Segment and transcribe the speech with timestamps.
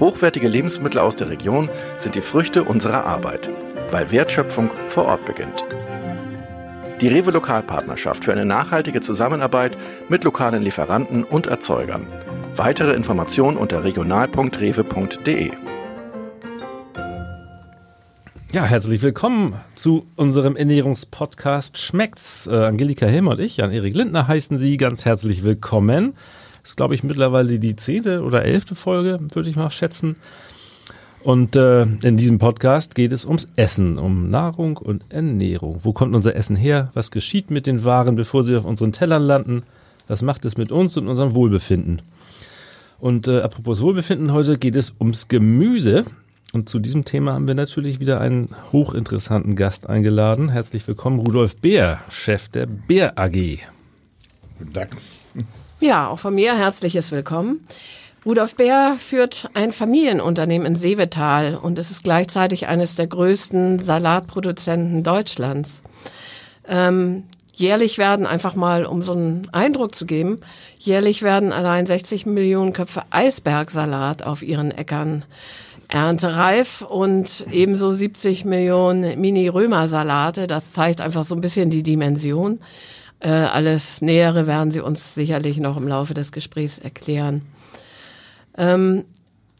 [0.00, 3.50] Hochwertige Lebensmittel aus der Region sind die Früchte unserer Arbeit,
[3.90, 5.64] weil Wertschöpfung vor Ort beginnt.
[7.00, 9.76] Die Rewe Lokalpartnerschaft für eine nachhaltige Zusammenarbeit
[10.08, 12.06] mit lokalen Lieferanten und Erzeugern.
[12.54, 15.50] Weitere Informationen unter regional.rewe.de.
[18.52, 22.46] Ja, herzlich willkommen zu unserem Ernährungspodcast Schmeckt's.
[22.46, 26.14] Äh, Angelika Helmer und ich, Jan-Erik Lindner, heißen Sie ganz herzlich willkommen
[26.68, 30.16] ist, glaube ich, mittlerweile die zehnte oder elfte Folge, würde ich mal schätzen.
[31.24, 35.80] Und äh, in diesem Podcast geht es ums Essen, um Nahrung und Ernährung.
[35.82, 36.90] Wo kommt unser Essen her?
[36.94, 39.60] Was geschieht mit den Waren, bevor sie auf unseren Tellern landen?
[40.06, 42.02] Was macht es mit uns und unserem Wohlbefinden?
[43.00, 46.04] Und äh, apropos Wohlbefinden, heute geht es ums Gemüse.
[46.52, 50.50] Und zu diesem Thema haben wir natürlich wieder einen hochinteressanten Gast eingeladen.
[50.50, 53.58] Herzlich willkommen, Rudolf Beer, Chef der Beer AG.
[54.58, 54.96] Guten Tag.
[55.80, 57.64] Ja, auch von mir herzliches Willkommen.
[58.26, 65.04] Rudolf Bär führt ein Familienunternehmen in Seevetal und es ist gleichzeitig eines der größten Salatproduzenten
[65.04, 65.82] Deutschlands.
[66.66, 67.22] Ähm,
[67.54, 70.40] jährlich werden, einfach mal um so einen Eindruck zu geben,
[70.80, 75.24] jährlich werden allein 60 Millionen Köpfe Eisbergsalat auf ihren Äckern
[75.86, 80.48] erntereif und ebenso 70 Millionen Mini-Römer-Salate.
[80.48, 82.58] Das zeigt einfach so ein bisschen die Dimension.
[83.20, 87.42] Äh, alles Nähere werden Sie uns sicherlich noch im Laufe des Gesprächs erklären.
[88.56, 89.04] Ähm,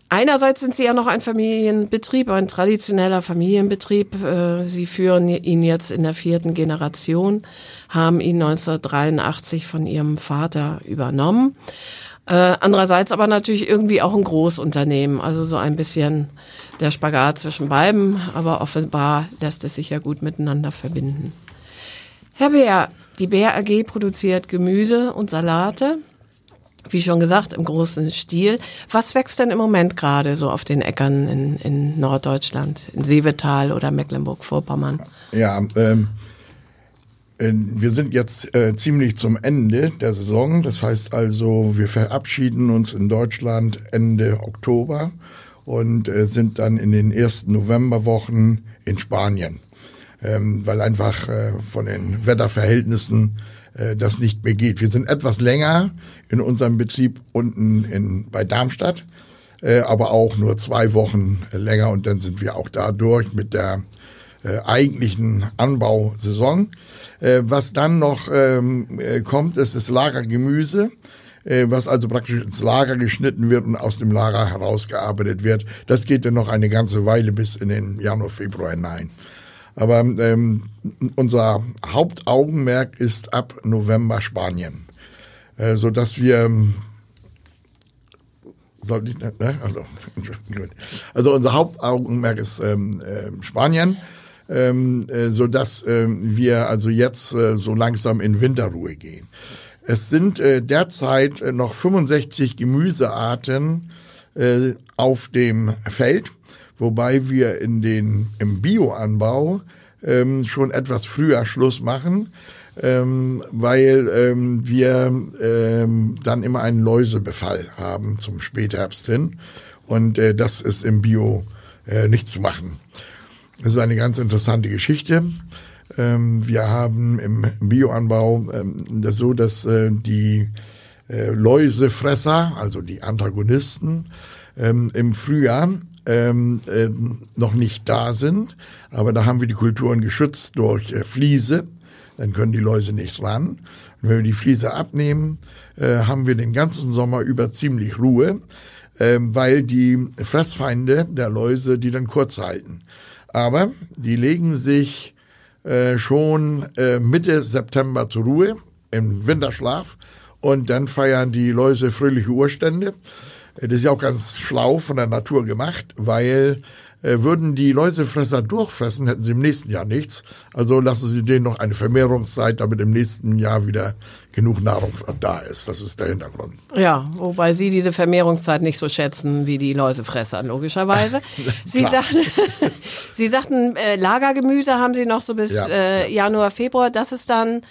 [0.09, 4.15] einerseits sind Sie ja noch ein Familienbetrieb, ein traditioneller Familienbetrieb.
[4.23, 7.42] Äh, Sie führen ihn jetzt in der vierten Generation,
[7.89, 11.56] haben ihn 1983 von Ihrem Vater übernommen.
[12.27, 16.28] Äh, andererseits aber natürlich irgendwie auch ein Großunternehmen, also so ein bisschen
[16.78, 21.33] der Spagat zwischen beiden, aber offenbar lässt es sich ja gut miteinander verbinden.
[22.38, 25.99] Herr Bär, die Bär AG produziert Gemüse und Salate.
[26.88, 28.60] Wie schon gesagt, im großen Stil.
[28.93, 33.72] Was wächst denn im Moment gerade so auf den Äckern in, in Norddeutschland, in Seevetal
[33.72, 35.03] oder Mecklenburg-Vorpommern?
[35.32, 36.10] Ja, ähm,
[37.38, 40.62] äh, wir sind jetzt äh, ziemlich zum Ende der Saison.
[40.62, 45.10] Das heißt also, wir verabschieden uns in Deutschland Ende Oktober
[45.65, 49.59] und äh, sind dann in den ersten Novemberwochen in Spanien
[50.23, 53.39] ähm, weil einfach äh, von den Wetterverhältnissen
[53.75, 54.81] äh, das nicht mehr geht.
[54.81, 55.91] Wir sind etwas länger
[56.29, 59.05] in unserem Betrieb unten in, bei Darmstadt,
[59.62, 63.55] äh, aber auch nur zwei Wochen länger und dann sind wir auch da durch mit
[63.55, 63.83] der
[64.45, 66.71] äh, eigentlichen Anbausaison.
[67.21, 70.91] Äh, was dann noch ähm, äh, kommt, ist das Lagergemüse
[71.45, 75.65] äh, was also praktisch ins Lager geschnitten wird und aus dem Lager herausgearbeitet wird.
[75.87, 79.11] Das geht dann noch eine ganze Weile bis in den Januar, Februar hinein.
[79.78, 80.65] Aber ähm,
[81.15, 84.87] unser Hauptaugenmerk ist ab November Spanien,
[85.56, 86.75] äh, so dass wir ähm,
[88.83, 89.33] soll ich, ne?
[89.62, 89.87] Also,
[91.15, 93.99] also unser Hauptaugenmerk ist ähm, äh, Spanien,
[94.49, 99.28] ähm, äh, so dass äh, wir also jetzt äh, so langsam in Winterruhe gehen.
[99.87, 103.93] Es sind äh, derzeit noch 65 Gemüsearten
[104.34, 106.33] äh, auf dem Feld
[106.78, 109.61] wobei wir in den, im Bioanbau
[110.03, 112.33] ähm, schon etwas früher Schluss machen,
[112.81, 119.39] ähm, weil ähm, wir ähm, dann immer einen Läusebefall haben zum Spätherbst hin
[119.87, 121.44] und äh, das ist im Bio
[121.87, 122.78] äh, nicht zu machen.
[123.62, 125.25] Das ist eine ganz interessante Geschichte.
[125.97, 130.49] Ähm, wir haben im Bioanbau ähm, das so, dass äh, die
[131.09, 134.06] äh, Läusefresser, also die Antagonisten,
[134.56, 135.71] ähm, im Frühjahr
[136.09, 136.89] ähm, äh,
[137.37, 138.57] noch nicht da sind.
[138.91, 141.69] Aber da haben wir die Kulturen geschützt durch äh, Fliese.
[142.16, 143.59] Dann können die Läuse nicht ran.
[144.01, 145.39] Und wenn wir die Fliese abnehmen,
[145.77, 148.41] äh, haben wir den ganzen Sommer über ziemlich Ruhe,
[148.99, 152.81] äh, weil die Fressfeinde der Läuse die dann kurz halten.
[153.28, 155.15] Aber die legen sich
[155.65, 158.57] äh, schon äh, Mitte September zur Ruhe
[158.91, 159.99] im Winterschlaf
[160.41, 162.95] und dann feiern die Läuse fröhliche Urstände.
[163.60, 166.63] Das ist ja auch ganz schlau von der Natur gemacht, weil
[167.03, 170.25] äh, würden die Läusefresser durchfressen, hätten sie im nächsten Jahr nichts.
[170.53, 173.95] Also lassen Sie denen noch eine Vermehrungszeit, damit im nächsten Jahr wieder
[174.33, 175.69] genug Nahrung da ist.
[175.69, 176.55] Das ist der Hintergrund.
[176.75, 181.21] Ja, wobei Sie diese Vermehrungszeit nicht so schätzen wie die Läusefresser, logischerweise.
[181.65, 182.19] Sie, sagten,
[183.15, 186.91] Sie sagten, äh, Lagergemüse haben Sie noch so bis Ja, äh, Januar, Februar.
[186.91, 187.63] Das ist dann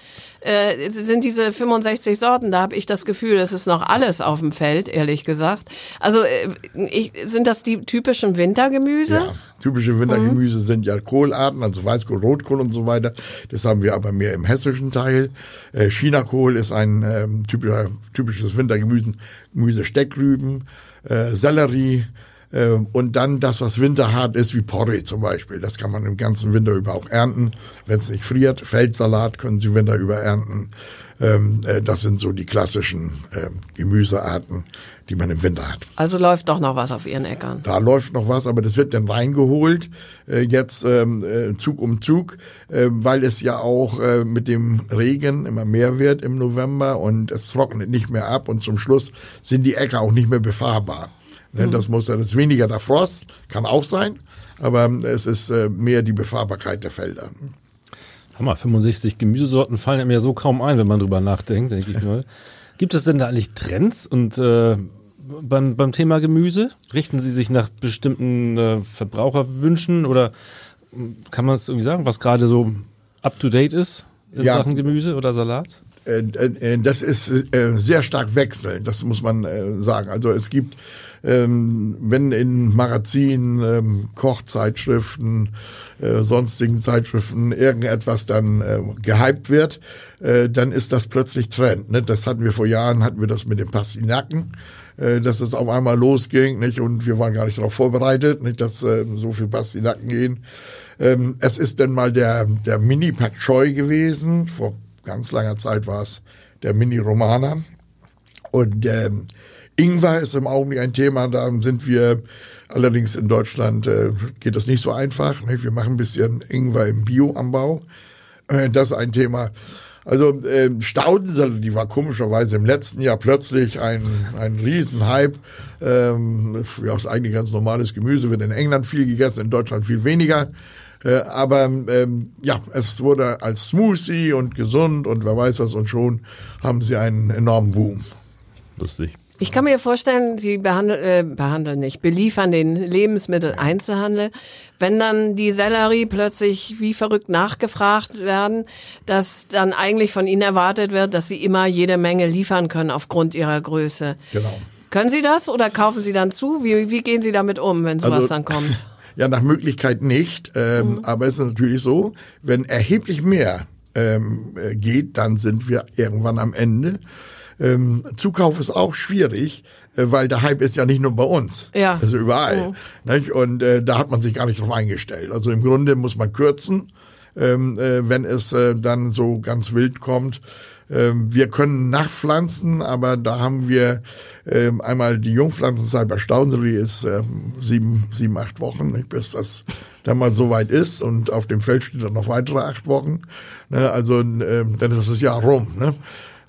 [0.42, 4.40] äh, sind diese 65 Sorten, da habe ich das Gefühl, es ist noch alles auf
[4.40, 5.70] dem Feld, ehrlich gesagt.
[6.00, 9.16] Also äh, ich, sind das die typischen Wintergemüse?
[9.16, 13.14] Ja, typische Wintergemüse sind ja Kohlarten, also Weißkohl, Rotkohl und so weiter.
[13.50, 15.30] Das haben wir aber mehr im hessischen Teil.
[15.74, 19.14] Äh, Chinakohl ist ein ähm, typischer, typisches Wintergemüse,
[19.54, 20.66] Gemüse Steckrüben,
[21.04, 22.06] äh, Sellerie,
[22.50, 25.60] und dann das, was winterhart ist, wie Porree zum Beispiel.
[25.60, 27.52] Das kann man im ganzen Winter über auch ernten,
[27.86, 28.62] wenn es nicht friert.
[28.62, 30.72] Feldsalat können Sie Winter über ernten.
[31.20, 34.66] Ähm, äh, das sind so die klassischen äh, Gemüsearten,
[35.10, 35.80] die man im Winter hat.
[35.96, 37.62] Also läuft doch noch was auf Ihren Äckern.
[37.64, 39.90] Da läuft noch was, aber das wird dann reingeholt,
[40.28, 42.38] äh, jetzt ähm, äh, Zug um Zug,
[42.70, 47.90] weil es ja auch mit dem Regen immer mehr wird im November und es trocknet
[47.90, 49.12] nicht mehr ab und zum Schluss
[49.42, 51.10] sind die Äcker auch nicht mehr befahrbar.
[51.54, 54.20] Ne, Das muss ja, das ist weniger der Frost, kann auch sein,
[54.60, 57.30] aber es ist äh, mehr die Befahrbarkeit der Felder.
[58.38, 62.02] Hammer, 65 Gemüsesorten fallen einem ja so kaum ein, wenn man drüber nachdenkt, denke ich
[62.04, 62.24] mal.
[62.78, 64.78] Gibt es denn da eigentlich Trends und äh,
[65.42, 66.70] beim, beim Thema Gemüse?
[66.94, 70.32] Richten Sie sich nach bestimmten äh, Verbraucherwünschen oder
[70.92, 72.74] mh, kann man es irgendwie sagen, was gerade so
[73.24, 74.58] up to date ist in Ja.
[74.58, 75.82] Sachen Gemüse oder Salat?
[76.06, 77.26] Äh, äh, das ist
[77.76, 80.10] sehr stark wechselnd, das muss man sagen.
[80.10, 80.78] Also es gibt,
[81.24, 85.50] ähm, wenn in Magazinen, ähm, Kochzeitschriften,
[86.00, 89.80] äh, sonstigen Zeitschriften irgendetwas dann äh, gehypt wird,
[90.20, 91.92] äh, dann ist das plötzlich Trend.
[91.92, 92.02] Ne?
[92.04, 94.52] Das hatten wir vor Jahren, hatten wir das mit den Pastinaken,
[94.98, 96.80] äh, dass es auf einmal losging, nicht?
[96.80, 100.44] Und wir waren gar nicht darauf vorbereitet, nicht, dass äh, so viel Pastinaken gehen.
[101.00, 104.48] Ähm, es ist dann mal der, der Mini Pak Choi gewesen.
[104.48, 106.24] Vor ganz langer Zeit war es
[106.64, 107.58] der Mini Romana.
[108.52, 109.28] Und ähm,
[109.78, 111.28] Ingwer ist im Augenblick ein Thema.
[111.28, 112.22] Da sind wir
[112.68, 114.10] allerdings in Deutschland äh,
[114.40, 115.46] geht das nicht so einfach.
[115.46, 115.64] Nicht?
[115.64, 117.84] Wir machen ein bisschen Ingwer im Bioanbau.
[118.48, 119.52] Äh, das ist ein Thema.
[120.04, 124.02] Also äh, Staudensellerie, die war komischerweise im letzten Jahr plötzlich ein,
[124.40, 125.34] ein Riesenhype.
[125.82, 130.04] Ähm, ja, ist eigentlich ganz normales Gemüse, wird in England viel gegessen, in Deutschland viel
[130.06, 130.50] weniger.
[131.04, 135.90] Äh, aber ähm, ja, es wurde als Smoothie und gesund und wer weiß was und
[135.90, 136.22] schon
[136.64, 138.02] haben sie einen enormen Boom.
[138.78, 139.14] Lustig.
[139.40, 144.32] Ich kann mir vorstellen, Sie behandeln, äh, behandeln nicht, beliefern den Lebensmitteleinzelhandel.
[144.80, 148.66] Wenn dann die Sellerie plötzlich wie verrückt nachgefragt werden,
[149.06, 153.36] dass dann eigentlich von Ihnen erwartet wird, dass Sie immer jede Menge liefern können aufgrund
[153.36, 154.16] Ihrer Größe.
[154.34, 154.60] Genau.
[154.90, 156.64] Können Sie das oder kaufen Sie dann zu?
[156.64, 158.80] Wie, wie gehen Sie damit um, wenn sowas Also- dann kommt?
[159.20, 160.52] Ja, nach Möglichkeit nicht.
[160.54, 162.14] Ähm, Aber es ist natürlich so,
[162.44, 167.00] wenn erheblich mehr ähm, äh, geht, dann sind wir irgendwann am Ende.
[167.60, 169.64] Ähm, Zukauf ist auch schwierig,
[169.96, 171.72] äh, weil der Hype ist ja nicht nur bei uns.
[171.74, 171.98] Ja.
[172.02, 172.74] Also überall.
[173.04, 173.32] Nicht?
[173.32, 175.32] Und äh, da hat man sich gar nicht drauf eingestellt.
[175.32, 176.92] Also im Grunde muss man kürzen,
[177.36, 180.42] ähm, äh, wenn es äh, dann so ganz wild kommt.
[180.90, 184.04] Ähm, wir können nachpflanzen, aber da haben wir
[184.46, 189.66] ähm, einmal die Jungpflanzenzeit bei Staudensellerie ist ähm, sieben, sieben, acht Wochen, nicht, bis das
[190.04, 193.24] dann mal so weit ist und auf dem Feld steht dann noch weitere acht Wochen.
[193.70, 195.68] Ne, also ähm, dann ist das Jahr rum.
[195.78, 195.94] Ne?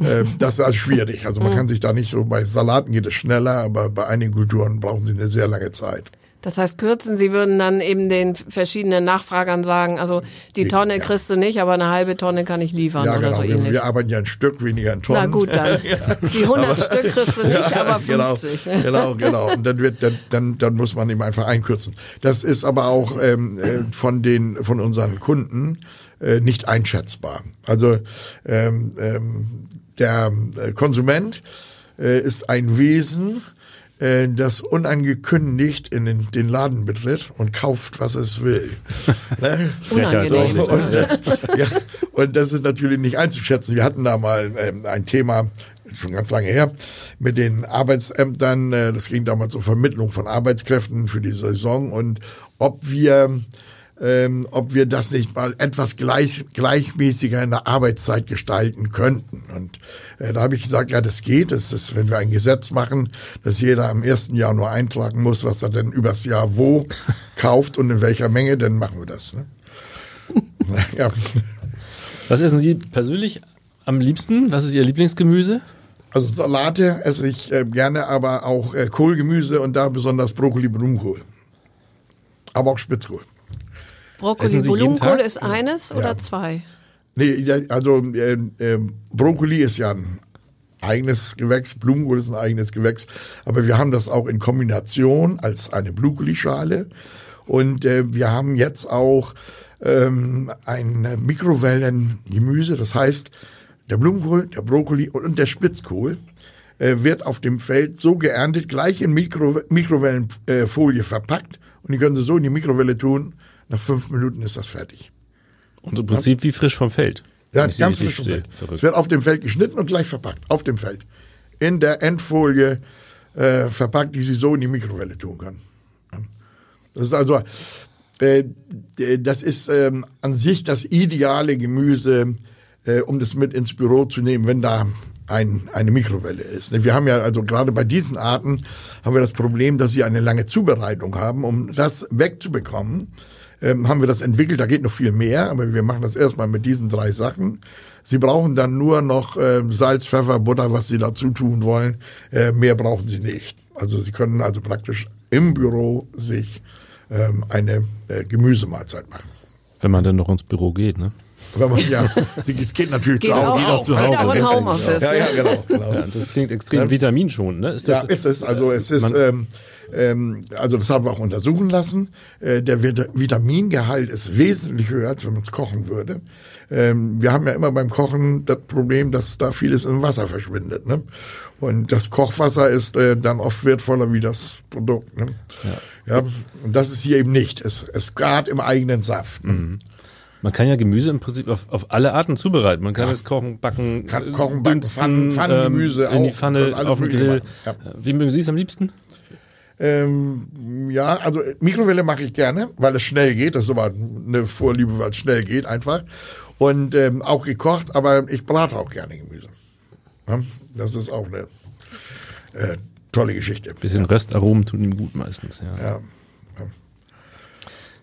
[0.00, 1.26] Ähm, das ist also schwierig.
[1.26, 4.32] Also man kann sich da nicht so, bei Salaten geht es schneller, aber bei einigen
[4.32, 6.04] Kulturen brauchen sie eine sehr lange Zeit.
[6.40, 10.20] Das heißt, kürzen, Sie würden dann eben den verschiedenen Nachfragern sagen, also
[10.54, 11.02] die Tonne Ja.
[11.04, 13.36] kriegst du nicht, aber eine halbe Tonne kann ich liefern Ja, oder genau.
[13.38, 13.72] so wir, ähnlich.
[13.72, 15.20] wir arbeiten ja ein Stück weniger in Tonnen.
[15.20, 15.80] Na gut, dann.
[16.32, 18.64] Die 100 Stück kriegst du nicht, aber 50.
[18.64, 19.52] Genau, genau, genau.
[19.52, 21.96] Und dann wird, dann, dann, dann muss man eben einfach einkürzen.
[22.20, 25.78] Das ist aber auch ähm, äh, von den, von unseren Kunden
[26.20, 27.42] äh, nicht einschätzbar.
[27.66, 27.98] Also
[28.46, 31.42] ähm, ähm, der äh, Konsument
[31.98, 33.42] äh, ist ein Wesen,
[33.98, 38.70] äh, das unangekündigt in den, den Laden betritt und kauft, was es will.
[39.40, 39.70] ne?
[39.90, 40.60] Unangenehm.
[40.60, 41.08] eigentlich, Und, äh,
[41.56, 41.66] ja,
[42.12, 43.74] und das ist natürlich nicht einzuschätzen.
[43.74, 45.50] Wir hatten da mal ähm, ein Thema,
[45.84, 46.72] ist schon ganz lange her,
[47.18, 48.72] mit den Arbeitsämtern.
[48.72, 52.20] Äh, das ging damals um Vermittlung von Arbeitskräften für die Saison und
[52.58, 53.40] ob wir
[54.00, 59.42] ähm, ob wir das nicht mal etwas gleich, gleichmäßiger in der Arbeitszeit gestalten könnten.
[59.54, 59.78] Und
[60.18, 61.50] äh, da habe ich gesagt, ja, das geht.
[61.50, 63.10] Das ist, wenn wir ein Gesetz machen,
[63.42, 64.30] dass jeder am 1.
[64.32, 66.86] Januar eintragen muss, was er denn übers Jahr wo
[67.36, 69.34] kauft und in welcher Menge, dann machen wir das.
[69.34, 69.46] Ne?
[70.96, 71.10] ja.
[72.28, 73.40] Was essen Sie persönlich
[73.84, 74.52] am liebsten?
[74.52, 75.60] Was ist Ihr Lieblingsgemüse?
[76.10, 81.22] Also Salate esse ich äh, gerne, aber auch äh, Kohlgemüse und da besonders Brokkoli, Blumenkohl.
[82.54, 83.20] Aber auch Spitzkohl.
[84.18, 85.20] Brokkoli, Tag?
[85.20, 86.62] ist eines oder zwei?
[87.14, 88.78] Nee, ja, also äh, äh,
[89.12, 90.20] Brokkoli ist ja ein
[90.80, 93.06] eigenes Gewächs, Blumenkohl ist ein eigenes Gewächs,
[93.44, 96.88] aber wir haben das auch in Kombination als eine Blumenkohlschale
[97.46, 99.34] und äh, wir haben jetzt auch
[99.82, 103.30] ähm, ein Mikrowellengemüse, das heißt
[103.90, 106.18] der Blumenkohl, der Brokkoli und der Spitzkohl
[106.78, 112.16] äh, wird auf dem Feld so geerntet, gleich in Mikro, Mikrowellenfolie verpackt und die können
[112.16, 113.34] Sie so in die Mikrowelle tun,
[113.68, 115.12] nach fünf Minuten ist das fertig.
[115.82, 117.22] Und im Prinzip wie frisch vom Feld.
[117.52, 118.48] Ja, ich ganz frisch vom Feld.
[118.72, 120.50] Es wird auf dem Feld geschnitten und gleich verpackt.
[120.50, 121.06] Auf dem Feld.
[121.58, 122.80] In der Endfolie
[123.34, 125.60] äh, verpackt, die Sie so in die Mikrowelle tun können.
[126.94, 127.40] Das ist also,
[128.20, 128.44] äh,
[129.18, 132.34] das ist ähm, an sich das ideale Gemüse,
[132.84, 134.86] äh, um das mit ins Büro zu nehmen, wenn da
[135.26, 136.72] ein, eine Mikrowelle ist.
[136.84, 138.62] Wir haben ja also gerade bei diesen Arten
[139.04, 141.44] haben wir das Problem, dass sie eine lange Zubereitung haben.
[141.44, 143.12] Um das wegzubekommen,
[143.62, 144.60] ähm, haben wir das entwickelt.
[144.60, 147.60] Da geht noch viel mehr, aber wir machen das erstmal mit diesen drei Sachen.
[148.02, 151.98] Sie brauchen dann nur noch äh, Salz, Pfeffer, Butter, was Sie dazu tun wollen.
[152.32, 153.58] Äh, mehr brauchen Sie nicht.
[153.74, 156.62] Also Sie können also praktisch im Büro sich
[157.10, 159.28] ähm, eine äh, Gemüsemahlzeit machen.
[159.80, 161.12] Wenn man dann noch ins Büro geht, ne?
[161.54, 162.08] Wenn man, ja,
[162.40, 163.66] sie- es geht natürlich Geht zu Hause.
[163.66, 164.18] auch, zu Hause.
[164.20, 165.02] auch in Homeoffice.
[165.02, 165.64] Ja, ja, genau.
[165.66, 165.92] genau.
[165.94, 167.70] Ja, das klingt extrem vitaminschonend, ne?
[167.72, 168.42] Ist Ja, das, ist es.
[168.42, 169.46] Also es ist, ähm,
[169.92, 172.08] ähm, also das haben wir auch untersuchen lassen.
[172.40, 176.20] Äh, der Vit- Vitamingehalt ist wesentlich höher, als wenn man es kochen würde.
[176.70, 180.86] Ähm, wir haben ja immer beim Kochen das Problem, dass da vieles im Wasser verschwindet.
[180.86, 181.02] Ne?
[181.60, 185.16] Und das Kochwasser ist äh, dann oft wertvoller wie das Produkt.
[185.16, 185.28] Ne?
[186.06, 186.16] Ja.
[186.18, 186.22] ja.
[186.62, 187.62] Und das ist hier eben nicht.
[187.62, 189.44] Es, es gart im eigenen Saft.
[189.44, 189.78] Ne?
[190.42, 192.84] Man kann ja Gemüse im Prinzip auf, auf alle Arten zubereiten.
[192.84, 196.76] Man kann es kochen, backen, Kann äh, kochen, backen, Pfannen- Pfannengemüse ähm, in die Pfanne,
[196.88, 197.42] auf Mögliche Grill.
[197.64, 197.72] ja.
[197.72, 198.92] Äh, Wie mögen Sie es am liebsten?
[199.80, 203.54] Ähm, ja, also Mikrowelle mache ich gerne, weil es schnell geht.
[203.54, 203.92] Das ist aber
[204.26, 206.02] eine Vorliebe, weil es schnell geht einfach.
[206.58, 209.48] Und ähm, auch gekocht, aber ich brate auch gerne Gemüse.
[210.26, 210.40] Ja,
[210.74, 211.46] das ist auch eine
[212.54, 212.76] äh,
[213.12, 213.72] tolle Geschichte.
[213.74, 215.84] Bisschen Röstaromen tun ihm gut meistens, ja.
[215.84, 215.98] Ja.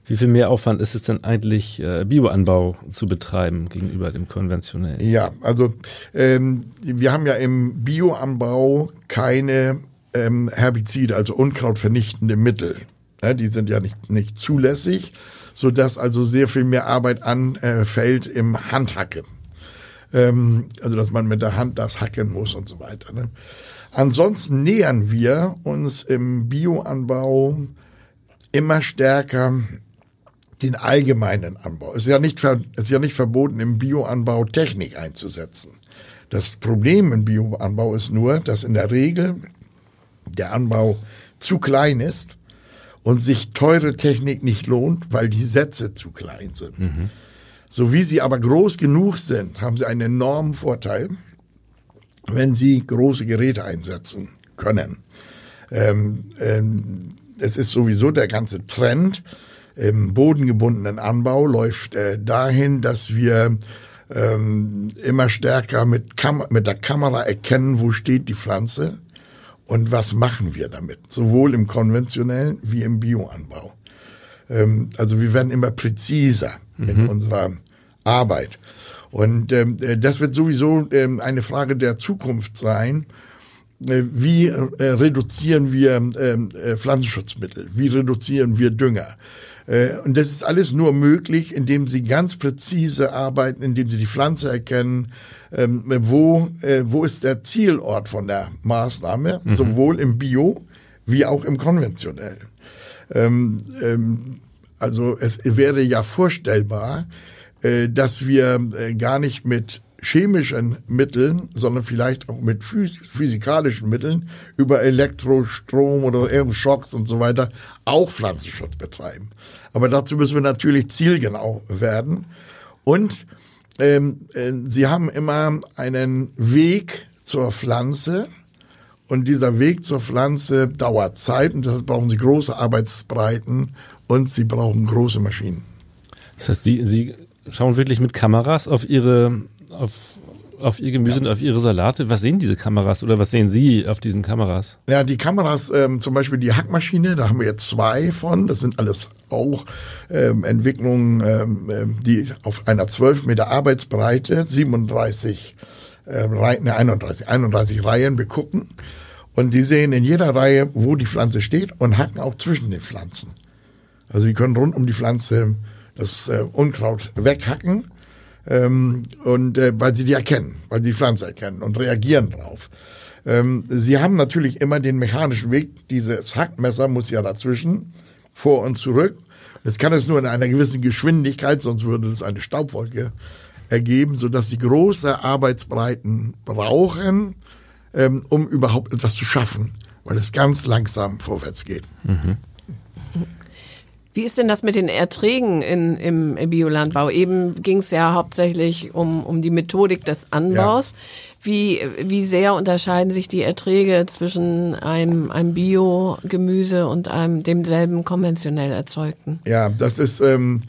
[0.08, 5.00] Wie viel mehr Aufwand ist es denn eigentlich, äh, Bioanbau zu betreiben gegenüber dem konventionellen?
[5.00, 5.74] Ja, also
[6.14, 9.80] ähm, wir haben ja im Bioanbau keine
[10.14, 12.78] ähm, Herbizide, also unkrautvernichtende Mittel.
[13.24, 15.12] Ja, die sind ja nicht, nicht zulässig,
[15.56, 19.24] so dass also sehr viel mehr Arbeit anfällt im Handhacke.
[20.14, 23.12] Ähm, also dass man mit der Hand das hacken muss und so weiter.
[23.12, 23.30] Ne?
[23.92, 27.58] Ansonsten nähern wir uns im Bioanbau
[28.52, 29.54] immer stärker
[30.62, 31.94] den allgemeinen Anbau.
[31.94, 35.72] Es ist ja nicht, es ist ja nicht verboten, im Bioanbau Technik einzusetzen.
[36.30, 39.36] Das Problem im Bioanbau ist nur, dass in der Regel
[40.26, 40.98] der Anbau
[41.40, 42.32] zu klein ist
[43.04, 46.80] und sich teure Technik nicht lohnt, weil die Sätze zu klein sind.
[47.70, 51.10] So wie sie aber groß genug sind, haben sie einen enormen Vorteil,
[52.28, 55.00] wenn sie große Geräte einsetzen können.
[55.72, 59.24] Ähm, ähm, es ist sowieso der ganze Trend
[59.76, 63.58] im bodengebundenen Anbau läuft äh, dahin, dass wir
[64.10, 69.00] ähm, immer stärker mit, Kam mit der Kamera erkennen, wo steht die Pflanze
[69.66, 73.74] und was machen wir damit, sowohl im konventionellen wie im Bioanbau.
[74.50, 77.52] Ähm, also wir werden immer präziser in unserer
[78.04, 78.60] Arbeit.
[79.12, 83.06] Und ähm, äh, das wird sowieso ähm, eine Frage der Zukunft sein.
[83.80, 87.68] Äh, Wie äh, reduzieren wir ähm, äh, Pflanzenschutzmittel?
[87.74, 89.08] Wie reduzieren wir Dünger?
[89.68, 94.06] Äh, Und das ist alles nur möglich, indem Sie ganz präzise arbeiten, indem Sie die
[94.06, 95.12] Pflanze erkennen,
[95.52, 100.66] ähm, wo, äh, wo ist der Zielort von der Maßnahme, sowohl im Bio
[101.06, 102.48] wie auch im konventionellen.
[103.12, 104.40] Ähm, ähm,
[104.80, 107.08] also es wäre ja vorstellbar,
[107.62, 108.60] äh, dass wir
[108.98, 116.54] gar nicht mit chemischen Mitteln, sondern vielleicht auch mit phys physikalischen Mitteln über Elektrostrom oder
[116.54, 117.50] Schocks und so weiter
[117.86, 119.30] auch Pflanzenschutz betreiben.
[119.74, 122.26] Aber dazu müssen wir natürlich zielgenau werden.
[122.84, 123.26] Und
[123.80, 128.28] ähm, äh, sie haben immer einen Weg zur Pflanze,
[129.08, 133.76] und dieser Weg zur Pflanze dauert Zeit und deshalb brauchen sie große Arbeitsbreiten
[134.08, 135.64] und sie brauchen große Maschinen.
[136.38, 137.16] Das heißt, Sie, Sie
[137.50, 139.42] schauen wirklich mit Kameras auf Ihre,
[139.80, 139.92] auf,
[140.60, 142.10] auf Ihr Gemüse und auf Ihre Salate.
[142.10, 144.78] Was sehen diese Kameras oder was sehen Sie auf diesen Kameras?
[144.88, 148.48] Ja, die Kameras, ähm, zum Beispiel die Hackmaschine, da haben wir jetzt zwei von.
[148.48, 149.66] Das sind alles auch
[150.10, 155.56] ähm, Entwicklungen, ähm, ähm, die auf einer 12 Meter Arbeitsbreite 37
[156.08, 158.70] ähm, Reihen, ne, 31, 31 Reihen begucken.
[159.34, 162.82] Und die sehen in jeder Reihe, wo die Pflanze steht und hacken auch zwischen den
[162.82, 163.32] Pflanzen.
[164.10, 165.56] Also die können rund um die Pflanze
[165.96, 167.92] das äh, Unkraut weghacken.
[168.48, 172.70] Ähm, und äh, weil sie die erkennen, weil sie die Pflanze erkennen und reagieren drauf.
[173.26, 175.88] Ähm, sie haben natürlich immer den mechanischen Weg.
[175.90, 177.94] Dieses Hackmesser muss ja dazwischen,
[178.34, 179.18] vor und zurück.
[179.64, 183.12] Das kann es nur in einer gewissen Geschwindigkeit, sonst würde es eine Staubwolke
[183.70, 187.36] ergeben, so dass sie große Arbeitsbreiten brauchen,
[187.94, 189.72] ähm, um überhaupt etwas zu schaffen,
[190.04, 191.84] weil es ganz langsam vorwärts geht.
[192.04, 192.38] Mhm.
[194.16, 197.10] Wie ist denn das mit den Erträgen in, im Biolandbau?
[197.10, 200.92] Eben ging es ja hauptsächlich um, um die Methodik des Anbaus.
[200.92, 200.98] Ja.
[201.44, 208.72] Wie, wie sehr unterscheiden sich die Erträge zwischen einem, einem Bio-Gemüse und einem demselben konventionell
[208.72, 209.42] erzeugten?
[209.46, 210.62] Ja, das ist ähm,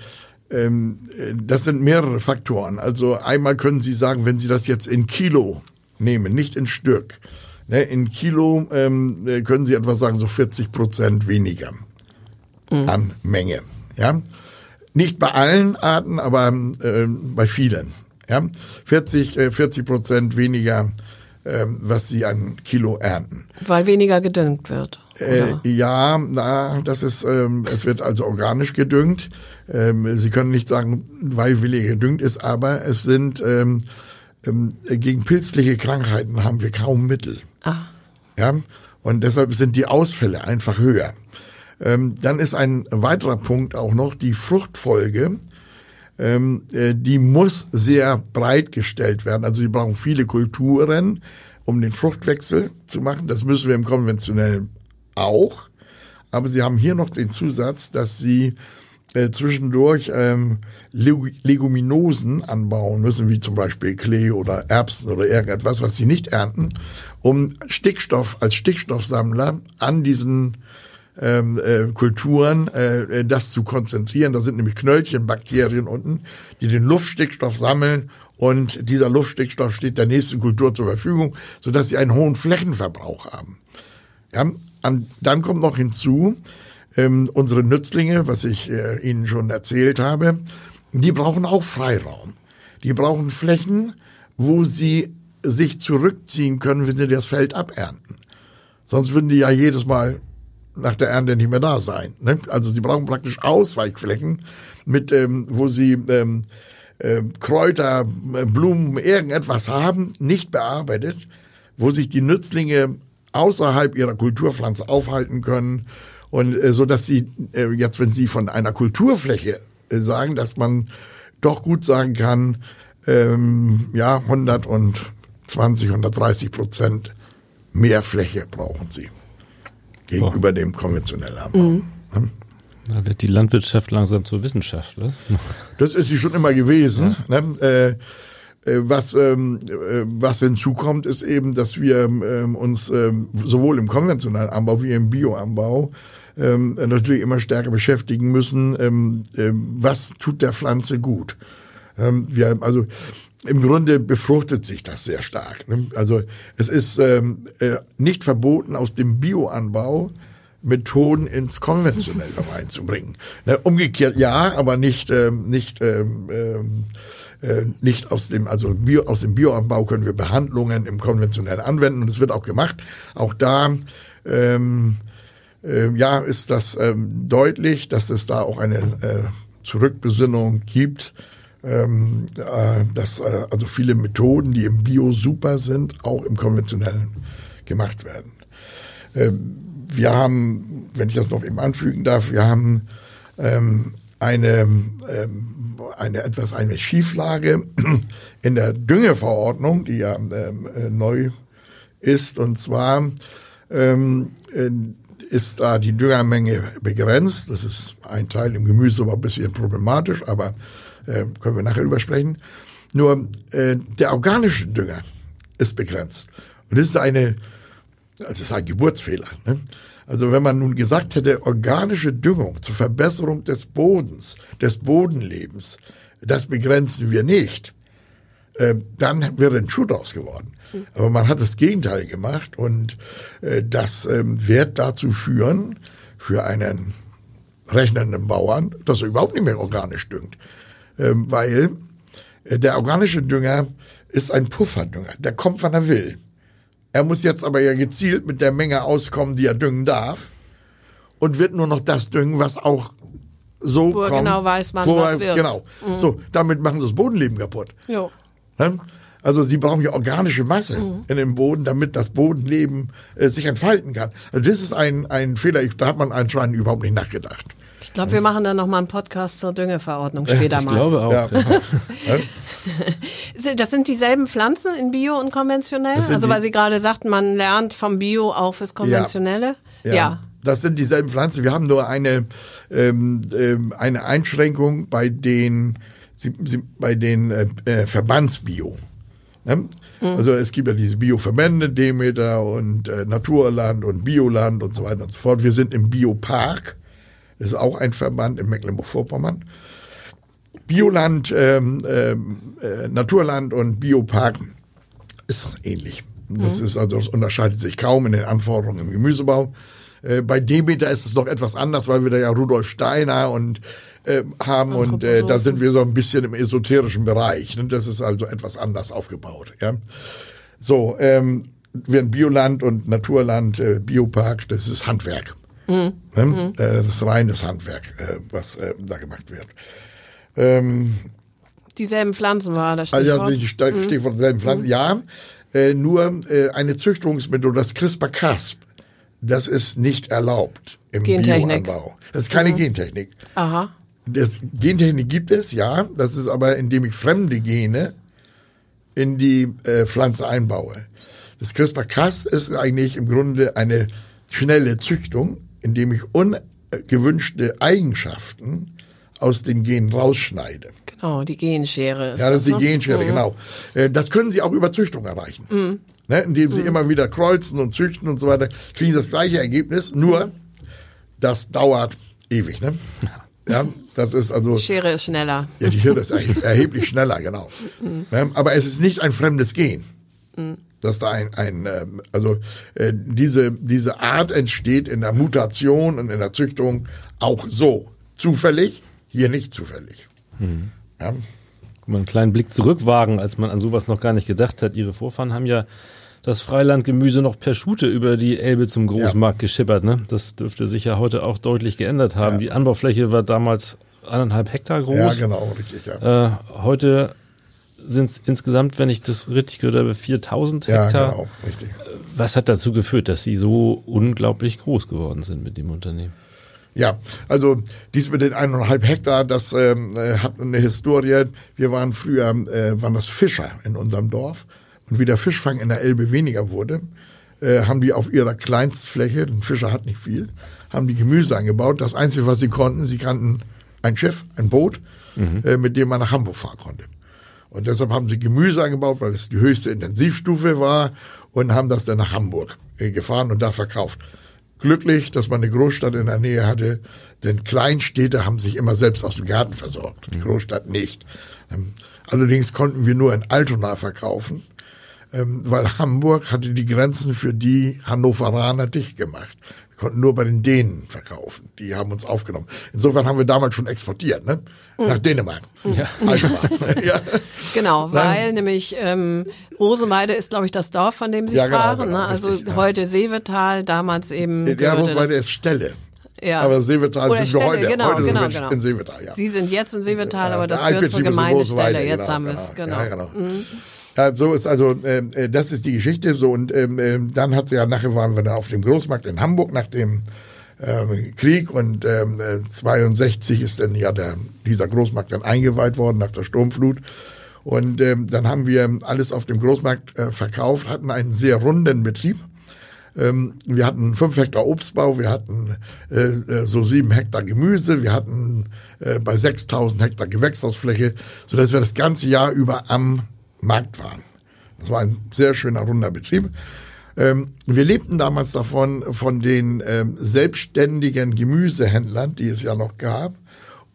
[0.50, 0.98] ähm,
[1.44, 2.80] das sind mehrere Faktoren.
[2.80, 5.62] Also einmal können Sie sagen, wenn Sie das jetzt in Kilo
[6.00, 7.20] nehmen, nicht in Stück.
[7.68, 11.72] Ne, in Kilo ähm, können Sie etwa sagen, so 40 Prozent weniger
[12.70, 12.88] mhm.
[12.88, 13.60] an Menge.
[13.96, 14.20] Ja?
[14.94, 16.48] Nicht bei allen Arten, aber
[16.80, 17.92] äh, bei vielen.
[18.28, 18.42] Ja?
[18.84, 20.92] 40, äh, 40 Prozent weniger,
[21.44, 23.46] äh, was sie an Kilo ernten.
[23.64, 25.00] Weil weniger gedüngt wird.
[25.18, 29.30] Äh, ja, na, das ist, ähm, es wird also organisch gedüngt.
[29.68, 33.82] Ähm, sie können nicht sagen, weil weniger gedüngt ist, aber es sind ähm,
[34.46, 37.40] ähm, gegen pilzliche Krankheiten haben wir kaum Mittel.
[37.62, 37.86] Ah.
[38.38, 38.54] Ja,
[39.02, 41.14] und deshalb sind die Ausfälle einfach höher.
[41.80, 45.38] Ähm, dann ist ein weiterer Punkt auch noch die Fruchtfolge.
[46.18, 49.44] Ähm, äh, die muss sehr breit gestellt werden.
[49.44, 51.20] Also sie brauchen viele Kulturen,
[51.64, 53.26] um den Fruchtwechsel zu machen.
[53.26, 54.70] Das müssen wir im konventionellen
[55.14, 55.68] auch.
[56.30, 58.54] Aber sie haben hier noch den Zusatz, dass sie
[59.14, 60.58] äh, zwischendurch ähm,
[60.92, 66.74] Leguminosen anbauen müssen, wie zum Beispiel Klee oder Erbsen oder irgendetwas, was sie nicht ernten,
[67.22, 70.56] um Stickstoff als Stickstoffsammler an diesen
[71.20, 74.32] ähm, äh, Kulturen äh, das zu konzentrieren.
[74.32, 76.22] Da sind nämlich Knöllchenbakterien unten,
[76.60, 81.96] die den Luftstickstoff sammeln und dieser Luftstickstoff steht der nächsten Kultur zur Verfügung, sodass sie
[81.96, 83.58] einen hohen Flächenverbrauch haben.
[84.32, 84.50] Ja,
[84.82, 86.36] an, dann kommt noch hinzu,
[86.96, 90.38] ähm, unsere Nützlinge, was ich äh, Ihnen schon erzählt habe,
[90.92, 92.34] die brauchen auch Freiraum.
[92.82, 93.94] Die brauchen Flächen,
[94.36, 98.16] wo sie sich zurückziehen können, wenn sie das Feld abernten.
[98.84, 100.20] Sonst würden die ja jedes Mal
[100.76, 102.14] nach der Ernte nicht mehr da sein.
[102.20, 102.38] Ne?
[102.48, 104.44] Also sie brauchen praktisch Ausweichflächen,
[104.84, 106.44] mit ähm, wo sie ähm,
[106.98, 111.16] äh, Kräuter, Blumen, irgendetwas haben, nicht bearbeitet,
[111.76, 112.96] wo sich die Nützlinge
[113.32, 115.86] außerhalb ihrer Kulturpflanze aufhalten können
[116.30, 120.56] und äh, so dass sie äh, jetzt, wenn sie von einer Kulturfläche äh, sagen, dass
[120.56, 120.88] man
[121.40, 122.58] doch gut sagen kann,
[123.06, 127.14] ähm, ja 120, 130 Prozent
[127.72, 129.10] mehr Fläche brauchen sie
[130.06, 130.52] gegenüber oh.
[130.52, 131.58] dem konventionellen Anbau.
[131.58, 131.82] Mhm.
[132.88, 134.94] Da wird die Landwirtschaft langsam zur Wissenschaft.
[134.96, 135.14] Was?
[135.78, 137.16] Das ist sie schon immer gewesen.
[137.28, 137.40] Ja.
[137.40, 137.60] Ne?
[137.60, 143.78] Äh, äh, was, ähm, äh, was hinzukommt, ist eben, dass wir ähm, uns ähm, sowohl
[143.78, 145.92] im konventionellen Anbau wie im Bioanbau
[146.36, 151.36] ähm, natürlich immer stärker beschäftigen müssen, ähm, äh, was tut der Pflanze gut.
[151.98, 152.84] Ähm, wir, also
[153.46, 155.68] im Grunde befruchtet sich das sehr stark.
[155.68, 155.86] Ne?
[155.94, 156.22] Also
[156.56, 160.10] es ist ähm, äh, nicht verboten, aus dem Bioanbau
[160.62, 163.16] Methoden ins Konventionelle reinzubringen.
[163.44, 163.58] Ne?
[163.58, 166.84] Umgekehrt ja, aber nicht ähm, nicht ähm, ähm,
[167.40, 172.02] äh, nicht aus dem also Bio, aus dem Bioanbau können wir Behandlungen im konventionellen anwenden
[172.02, 172.76] und es wird auch gemacht.
[173.14, 173.76] Auch da
[174.24, 174.96] ähm,
[175.62, 179.22] äh, ja ist das ähm, deutlich, dass es da auch eine äh,
[179.62, 181.12] Zurückbesinnung gibt
[181.66, 187.10] ähm, äh, dass äh, also viele Methoden, die im Bio super sind, auch im konventionellen
[187.64, 188.32] gemacht werden.
[189.14, 189.56] Ähm,
[189.88, 192.82] wir haben, wenn ich das noch eben anfügen darf, wir haben
[193.38, 195.00] ähm, eine, ähm,
[195.96, 197.66] eine etwas eine Schieflage
[198.42, 201.30] in der Düngeverordnung, die ja ähm, äh, neu
[202.00, 203.10] ist, und zwar
[203.70, 204.70] ähm, äh,
[205.30, 207.50] ist da die Düngermenge begrenzt.
[207.50, 210.54] Das ist ein Teil im Gemüse aber ein bisschen problematisch, aber
[211.06, 212.38] äh, können wir nachher drüber sprechen.
[212.92, 215.00] Nur äh, der organische Dünger
[215.58, 216.30] ist begrenzt.
[216.70, 217.36] Und das ist eine,
[218.18, 219.28] also das ist ein Geburtsfehler.
[219.44, 219.60] Ne?
[220.06, 225.78] Also wenn man nun gesagt hätte, organische Düngung zur Verbesserung des Bodens, des Bodenlebens,
[226.20, 227.74] das begrenzen wir nicht,
[228.54, 230.52] äh, dann wäre ein Schuh draus geworden.
[230.94, 232.96] Aber man hat das Gegenteil gemacht und
[233.40, 235.78] äh, das äh, wird dazu führen,
[236.18, 236.92] für einen
[237.68, 240.36] rechnenden Bauern, dass er überhaupt nicht mehr organisch düngt.
[240.98, 241.70] Ähm, weil
[242.44, 243.66] äh, der organische Dünger
[244.08, 245.14] ist ein Pufferdünger.
[245.18, 246.18] Der kommt, wann er will.
[246.92, 250.28] Er muss jetzt aber ja gezielt mit der Menge auskommen, die er düngen darf
[251.18, 252.92] und wird nur noch das düngen, was auch
[253.60, 254.18] so Wo kommt.
[254.18, 255.32] genau weiß, wann wo was er- wird.
[255.36, 255.36] Mhm.
[255.36, 255.64] Genau.
[255.98, 257.68] So, damit machen sie das Bodenleben kaputt.
[257.88, 258.10] Jo.
[258.58, 258.78] Ne?
[259.26, 261.02] Also sie brauchen ja organische Masse Mhm.
[261.08, 264.10] in dem Boden, damit das Bodenleben äh, sich entfalten kann.
[264.30, 267.44] Also das ist ein, ein Fehler, ich, da hat man anscheinend überhaupt nicht nachgedacht.
[267.82, 270.74] Ich glaube, wir machen dann noch mal einen Podcast zur Düngeverordnung später Ich mal.
[270.74, 271.10] glaube auch.
[271.12, 271.28] Ja.
[272.06, 272.18] Ja.
[273.56, 275.98] Das sind dieselben Pflanzen in Bio und konventionell?
[276.08, 279.54] Also weil Sie gerade sagten, man lernt vom Bio auch fürs Konventionelle?
[279.84, 280.20] Ja.
[280.42, 281.44] Das sind dieselben Pflanzen.
[281.44, 282.26] Wir haben nur eine,
[282.70, 285.78] ähm, ähm, eine Einschränkung bei den,
[286.78, 288.76] bei den äh, äh, Verbandsbio.
[289.46, 289.68] Ne?
[290.00, 295.04] Also es gibt ja diese Bioverbände, Demeter und äh, Naturland und Bioland und so weiter
[295.04, 295.44] und so fort.
[295.44, 296.76] Wir sind im Biopark.
[297.38, 299.44] Das ist auch ein Verband in Mecklenburg-Vorpommern.
[300.66, 304.38] Bioland, ähm, ähm, äh, Naturland und Biopark
[305.28, 306.02] ist ähnlich.
[306.28, 309.52] Das ist also, das unterscheidet sich kaum in den Anforderungen im Gemüsebau.
[310.02, 313.60] Äh, bei Demeter ist es noch etwas anders, weil wir da ja Rudolf Steiner und
[314.06, 317.56] äh, haben und äh, da sind wir so ein bisschen im esoterischen Bereich.
[317.56, 317.64] Ne?
[317.66, 319.52] Das ist also etwas anders aufgebaut.
[319.60, 319.74] Ja?
[320.60, 325.34] So, ähm, während Bioland und Naturland, äh, Biopark, das ist Handwerk.
[325.68, 325.92] Ne?
[326.14, 329.46] Äh, das ist reines Handwerk, äh, was äh, da gemacht wird.
[330.36, 330.94] Ähm,
[331.78, 333.30] Dieselben Pflanzen war das also Stichwort.
[333.30, 334.66] ja, ich ste- stehe vor derselben Pflanze.
[334.66, 335.02] Ja,
[335.52, 338.56] äh, nur äh, eine Züchtungsmethode, das CRISPR-Cas,
[339.20, 341.64] das ist nicht erlaubt im Gentechnik.
[341.64, 341.96] Bioanbau.
[342.12, 343.10] Das ist keine Gentechnik.
[343.34, 343.74] Aha.
[344.06, 345.88] Das Gentechnik gibt es, ja.
[345.96, 347.94] Das ist aber, indem ich fremde Gene
[348.94, 350.86] in die äh, Pflanze einbaue.
[351.40, 353.88] Das CRISPR-Cas ist eigentlich im Grunde eine
[354.30, 358.72] schnelle Züchtung, indem ich ungewünschte Eigenschaften
[359.18, 360.68] aus den Genen rausschneide.
[360.86, 362.58] Genau, die Genschere ist Ja, das ist die ne?
[362.60, 363.34] Genschere, genau.
[363.74, 365.80] Äh, Das können Sie auch über Züchtung erreichen.
[366.08, 369.38] Ne, indem Sie immer wieder kreuzen und züchten und so weiter, kriegen Sie das gleiche
[369.38, 370.30] Ergebnis, nur
[371.18, 371.96] das dauert
[372.30, 372.60] ewig.
[372.60, 372.74] Ne?
[373.48, 373.64] Ja,
[373.96, 375.48] das ist also, Schere ist schneller.
[375.58, 377.48] ja, die Hirn ist erheb- erheblich schneller, genau.
[378.10, 379.84] Ne, aber es ist nicht ein fremdes Gen.
[380.82, 382.36] Dass da ein, ein ähm, also
[382.74, 386.86] äh, diese, diese Art entsteht in der Mutation und in der Züchtung
[387.18, 387.90] auch so.
[388.16, 390.06] Zufällig, hier nicht zufällig.
[391.00, 391.14] Ja.
[391.86, 394.76] mal einen kleinen Blick zurückwagen, als man an sowas noch gar nicht gedacht hat.
[394.76, 395.66] Ihre Vorfahren haben ja
[396.22, 399.84] das Freilandgemüse noch per Schute über die Elbe zum Großmarkt geschippert.
[399.84, 400.04] Ne?
[400.08, 402.38] Das dürfte sich ja heute auch deutlich geändert haben.
[402.40, 403.78] Die Anbaufläche war damals
[404.08, 404.96] eineinhalb Hektar groß.
[404.96, 406.26] Ja, genau, richtig, ja.
[406.26, 406.30] äh,
[406.62, 407.14] heute
[407.86, 411.10] sind es insgesamt, wenn ich das richtig gehört habe, 4000 Ja, Hektar.
[411.10, 411.68] genau, richtig.
[412.16, 416.12] Was hat dazu geführt, dass Sie so unglaublich groß geworden sind mit dem Unternehmen?
[416.74, 417.62] Ja, also
[417.94, 421.24] dies mit den eineinhalb Hektar, das ähm, äh, hat eine Historie.
[421.56, 424.46] Wir waren früher, äh, waren das Fischer in unserem Dorf.
[424.90, 426.80] Und wie der Fischfang in der Elbe weniger wurde,
[427.40, 430.28] äh, haben die auf ihrer Kleinstfläche, ein Fischer hat nicht viel,
[430.70, 431.80] haben die Gemüse angebaut.
[431.80, 433.40] Das Einzige, was sie konnten, sie kannten
[433.86, 434.80] ein Schiff, ein Boot,
[435.44, 436.84] äh, mit dem man nach Hamburg fahren konnte.
[437.50, 440.92] Und deshalb haben sie Gemüse angebaut, weil es die höchste Intensivstufe war
[441.32, 444.00] und haben das dann nach Hamburg äh, gefahren und da verkauft.
[444.58, 446.80] Glücklich, dass man eine Großstadt in der Nähe hatte,
[447.22, 451.04] denn Kleinstädte haben sich immer selbst aus dem Garten versorgt, die Großstadt nicht.
[451.50, 451.74] Ähm,
[452.08, 454.42] Allerdings konnten wir nur in Altona verkaufen,
[455.12, 459.36] ähm, weil Hamburg hatte die Grenzen für die Hannoveraner dicht gemacht.
[459.76, 461.50] Wir konnten nur bei den Dänen verkaufen.
[461.58, 462.46] Die haben uns aufgenommen.
[462.72, 464.40] Insofern haben wir damals schon exportiert, ne?
[464.78, 465.42] Nach Dänemark.
[465.64, 465.86] Ja.
[466.82, 467.00] ja.
[467.52, 469.26] Genau, weil nämlich ähm,
[469.60, 471.86] Rosenweide ist, glaube ich, das Dorf, von dem Sie Ja, genau, sprachen.
[471.88, 472.06] genau, ne?
[472.06, 474.46] Also richtig, heute Seevetal, damals eben.
[474.58, 475.74] Ja, das- ist Stelle.
[476.22, 476.40] Ja.
[476.40, 477.66] Aber Seevetal sind wir heute.
[477.66, 478.48] Genau, heute genau, genau.
[478.48, 479.12] in Seevetal, ja.
[479.12, 481.84] Sie sind jetzt in Seevetal, aber das gehört zur Gemeindestelle.
[481.84, 482.76] Jetzt genau, haben wir es, genau.
[482.76, 483.10] Ja, genau.
[483.96, 486.14] Ja, so ist also, ähm, äh, das ist die Geschichte.
[486.14, 489.06] So und ähm, ähm, dann hat sie ja nachher waren wir da auf dem Großmarkt
[489.06, 490.02] in Hamburg nach dem
[490.60, 491.50] ähm, Krieg.
[491.50, 496.24] Und ähm, äh, 62 ist dann ja der, dieser Großmarkt dann eingeweiht worden nach der
[496.24, 496.78] Sturmflut.
[497.44, 501.82] Und ähm, dann haben wir alles auf dem Großmarkt äh, verkauft, hatten einen sehr runden
[501.82, 502.16] Betrieb.
[502.96, 505.56] Ähm, wir hatten fünf Hektar Obstbau, wir hatten
[505.90, 508.46] äh, äh, so sieben Hektar Gemüse, wir hatten
[508.80, 510.94] äh, bei 6000 Hektar Gewächshausfläche,
[511.26, 513.02] sodass wir das ganze Jahr über am
[513.40, 514.02] Markt waren.
[514.58, 516.30] Das war ein sehr schöner, runder Betrieb.
[516.96, 523.14] Ähm, wir lebten damals davon, von den ähm, selbstständigen Gemüsehändlern, die es ja noch gab,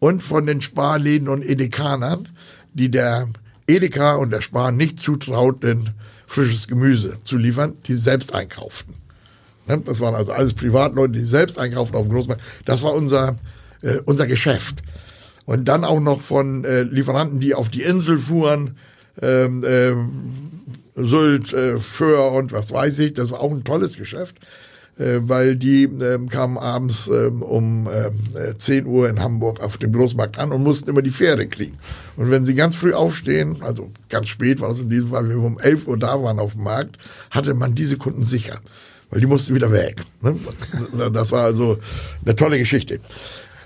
[0.00, 2.28] und von den Sparläden und Edekanern,
[2.74, 3.28] die der
[3.68, 5.90] Edeka und der Spar nicht zutrauten,
[6.26, 8.94] frisches Gemüse zu liefern, die selbst einkauften.
[9.66, 9.80] Ne?
[9.84, 12.42] Das waren also alles Privatleute, die selbst einkaufen auf dem Großmarkt.
[12.64, 13.36] Das war unser,
[13.82, 14.82] äh, unser Geschäft.
[15.44, 18.76] Und dann auch noch von äh, Lieferanten, die auf die Insel fuhren,
[19.20, 20.10] ähm, ähm,
[20.94, 23.14] Sylt, äh, Föhr und was weiß ich.
[23.14, 24.36] Das war auch ein tolles Geschäft.
[24.98, 29.92] äh, weil die äh, kamen abends äh, um äh, 10 Uhr in Hamburg auf dem
[29.92, 31.78] Großmarkt an und mussten immer die Fähre kriegen.
[32.16, 35.40] Und wenn sie ganz früh aufstehen, also ganz spät war es in diesem Fall, wenn
[35.40, 36.98] wir um 11 Uhr da waren auf dem Markt,
[37.30, 38.58] hatte man diese Kunden sicher,
[39.10, 40.02] weil die mussten wieder weg.
[40.20, 40.36] Ne?
[41.12, 41.78] Das war also
[42.24, 43.00] eine tolle Geschichte.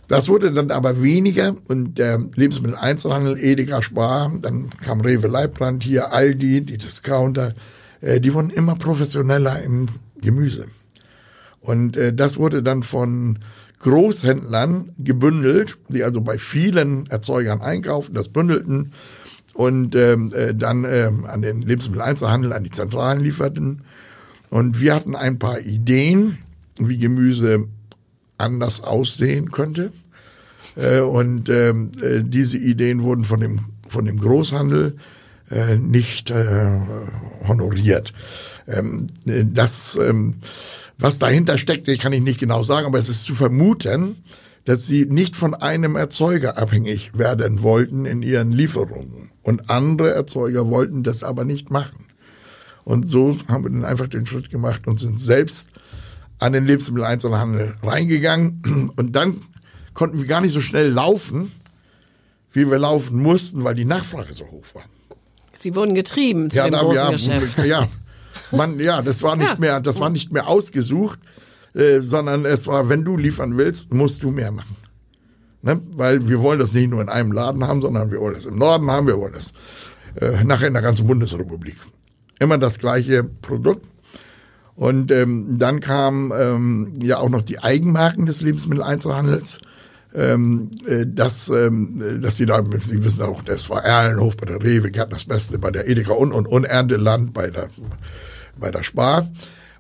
[0.09, 6.13] Das wurde dann aber weniger und der Lebensmitteleinzelhandel, Edeka Spar, dann kam Rewe Leibbrand hier,
[6.13, 7.55] Aldi, die Discounter,
[8.01, 9.89] äh, die wurden immer professioneller im
[10.21, 10.67] Gemüse.
[11.61, 13.41] Und äh, das wurde dann von
[13.81, 18.93] Großhändlern gebündelt, die also bei vielen Erzeugern einkaufen, das bündelten
[19.55, 23.83] und ähm, äh, dann äh, an den Lebensmitteleinzelhandel, an die Zentralen lieferten.
[24.51, 26.39] Und wir hatten ein paar Ideen,
[26.79, 27.67] wie Gemüse
[28.39, 29.93] anders aussehen könnte.
[30.77, 34.97] Äh, und ähm, äh, diese Ideen wurden von dem, von dem Großhandel
[35.51, 36.81] äh, nicht äh,
[37.47, 38.13] honoriert.
[38.67, 40.35] Ähm, äh, das, ähm,
[40.99, 44.17] was dahinter steckt, kann ich nicht genau sagen, aber es ist zu vermuten,
[44.65, 49.31] dass sie nicht von einem Erzeuger abhängig werden wollten in ihren Lieferungen.
[49.43, 52.07] Und andere Erzeuger wollten das aber nicht machen.
[52.85, 55.69] Und so haben wir dann einfach den Schritt gemacht und sind selbst
[56.39, 58.91] an den Lebensmitteleinzelhandel reingegangen.
[58.97, 59.43] Und dann
[59.95, 61.53] konnten wir gar nicht so schnell laufen,
[62.53, 64.85] wie wir laufen mussten, weil die Nachfrage so hoch war.
[65.59, 67.65] Sie wurden getrieben zu ja, dem da, großen ja, Geschäft.
[67.65, 67.89] Ja,
[68.51, 69.57] man, ja, das war nicht Ja.
[69.59, 71.19] mehr, das war nicht mehr ausgesucht,
[71.75, 74.77] äh, sondern es war, wenn du liefern willst, musst du mehr machen.
[75.63, 75.81] Ne?
[75.93, 78.57] Weil wir wollen das nicht nur in einem Laden haben, sondern wir wollen das im
[78.57, 79.53] Norden haben, wir wollen das
[80.21, 81.77] äh, nachher in der ganzen Bundesrepublik.
[82.39, 83.87] Immer das gleiche Produkt.
[84.77, 89.61] Und ähm, dann kamen ähm, ja auch noch die Eigenmarken des Lebensmitteleinzelhandels.
[90.15, 94.63] Ähm, äh, dass, ähm, dass die da, Sie wissen auch, das war Erlenhof bei der
[94.63, 97.69] Rewe, Gerd das Beste bei der Edeka und, und, und Ernteland bei der,
[98.57, 99.29] bei der Spar.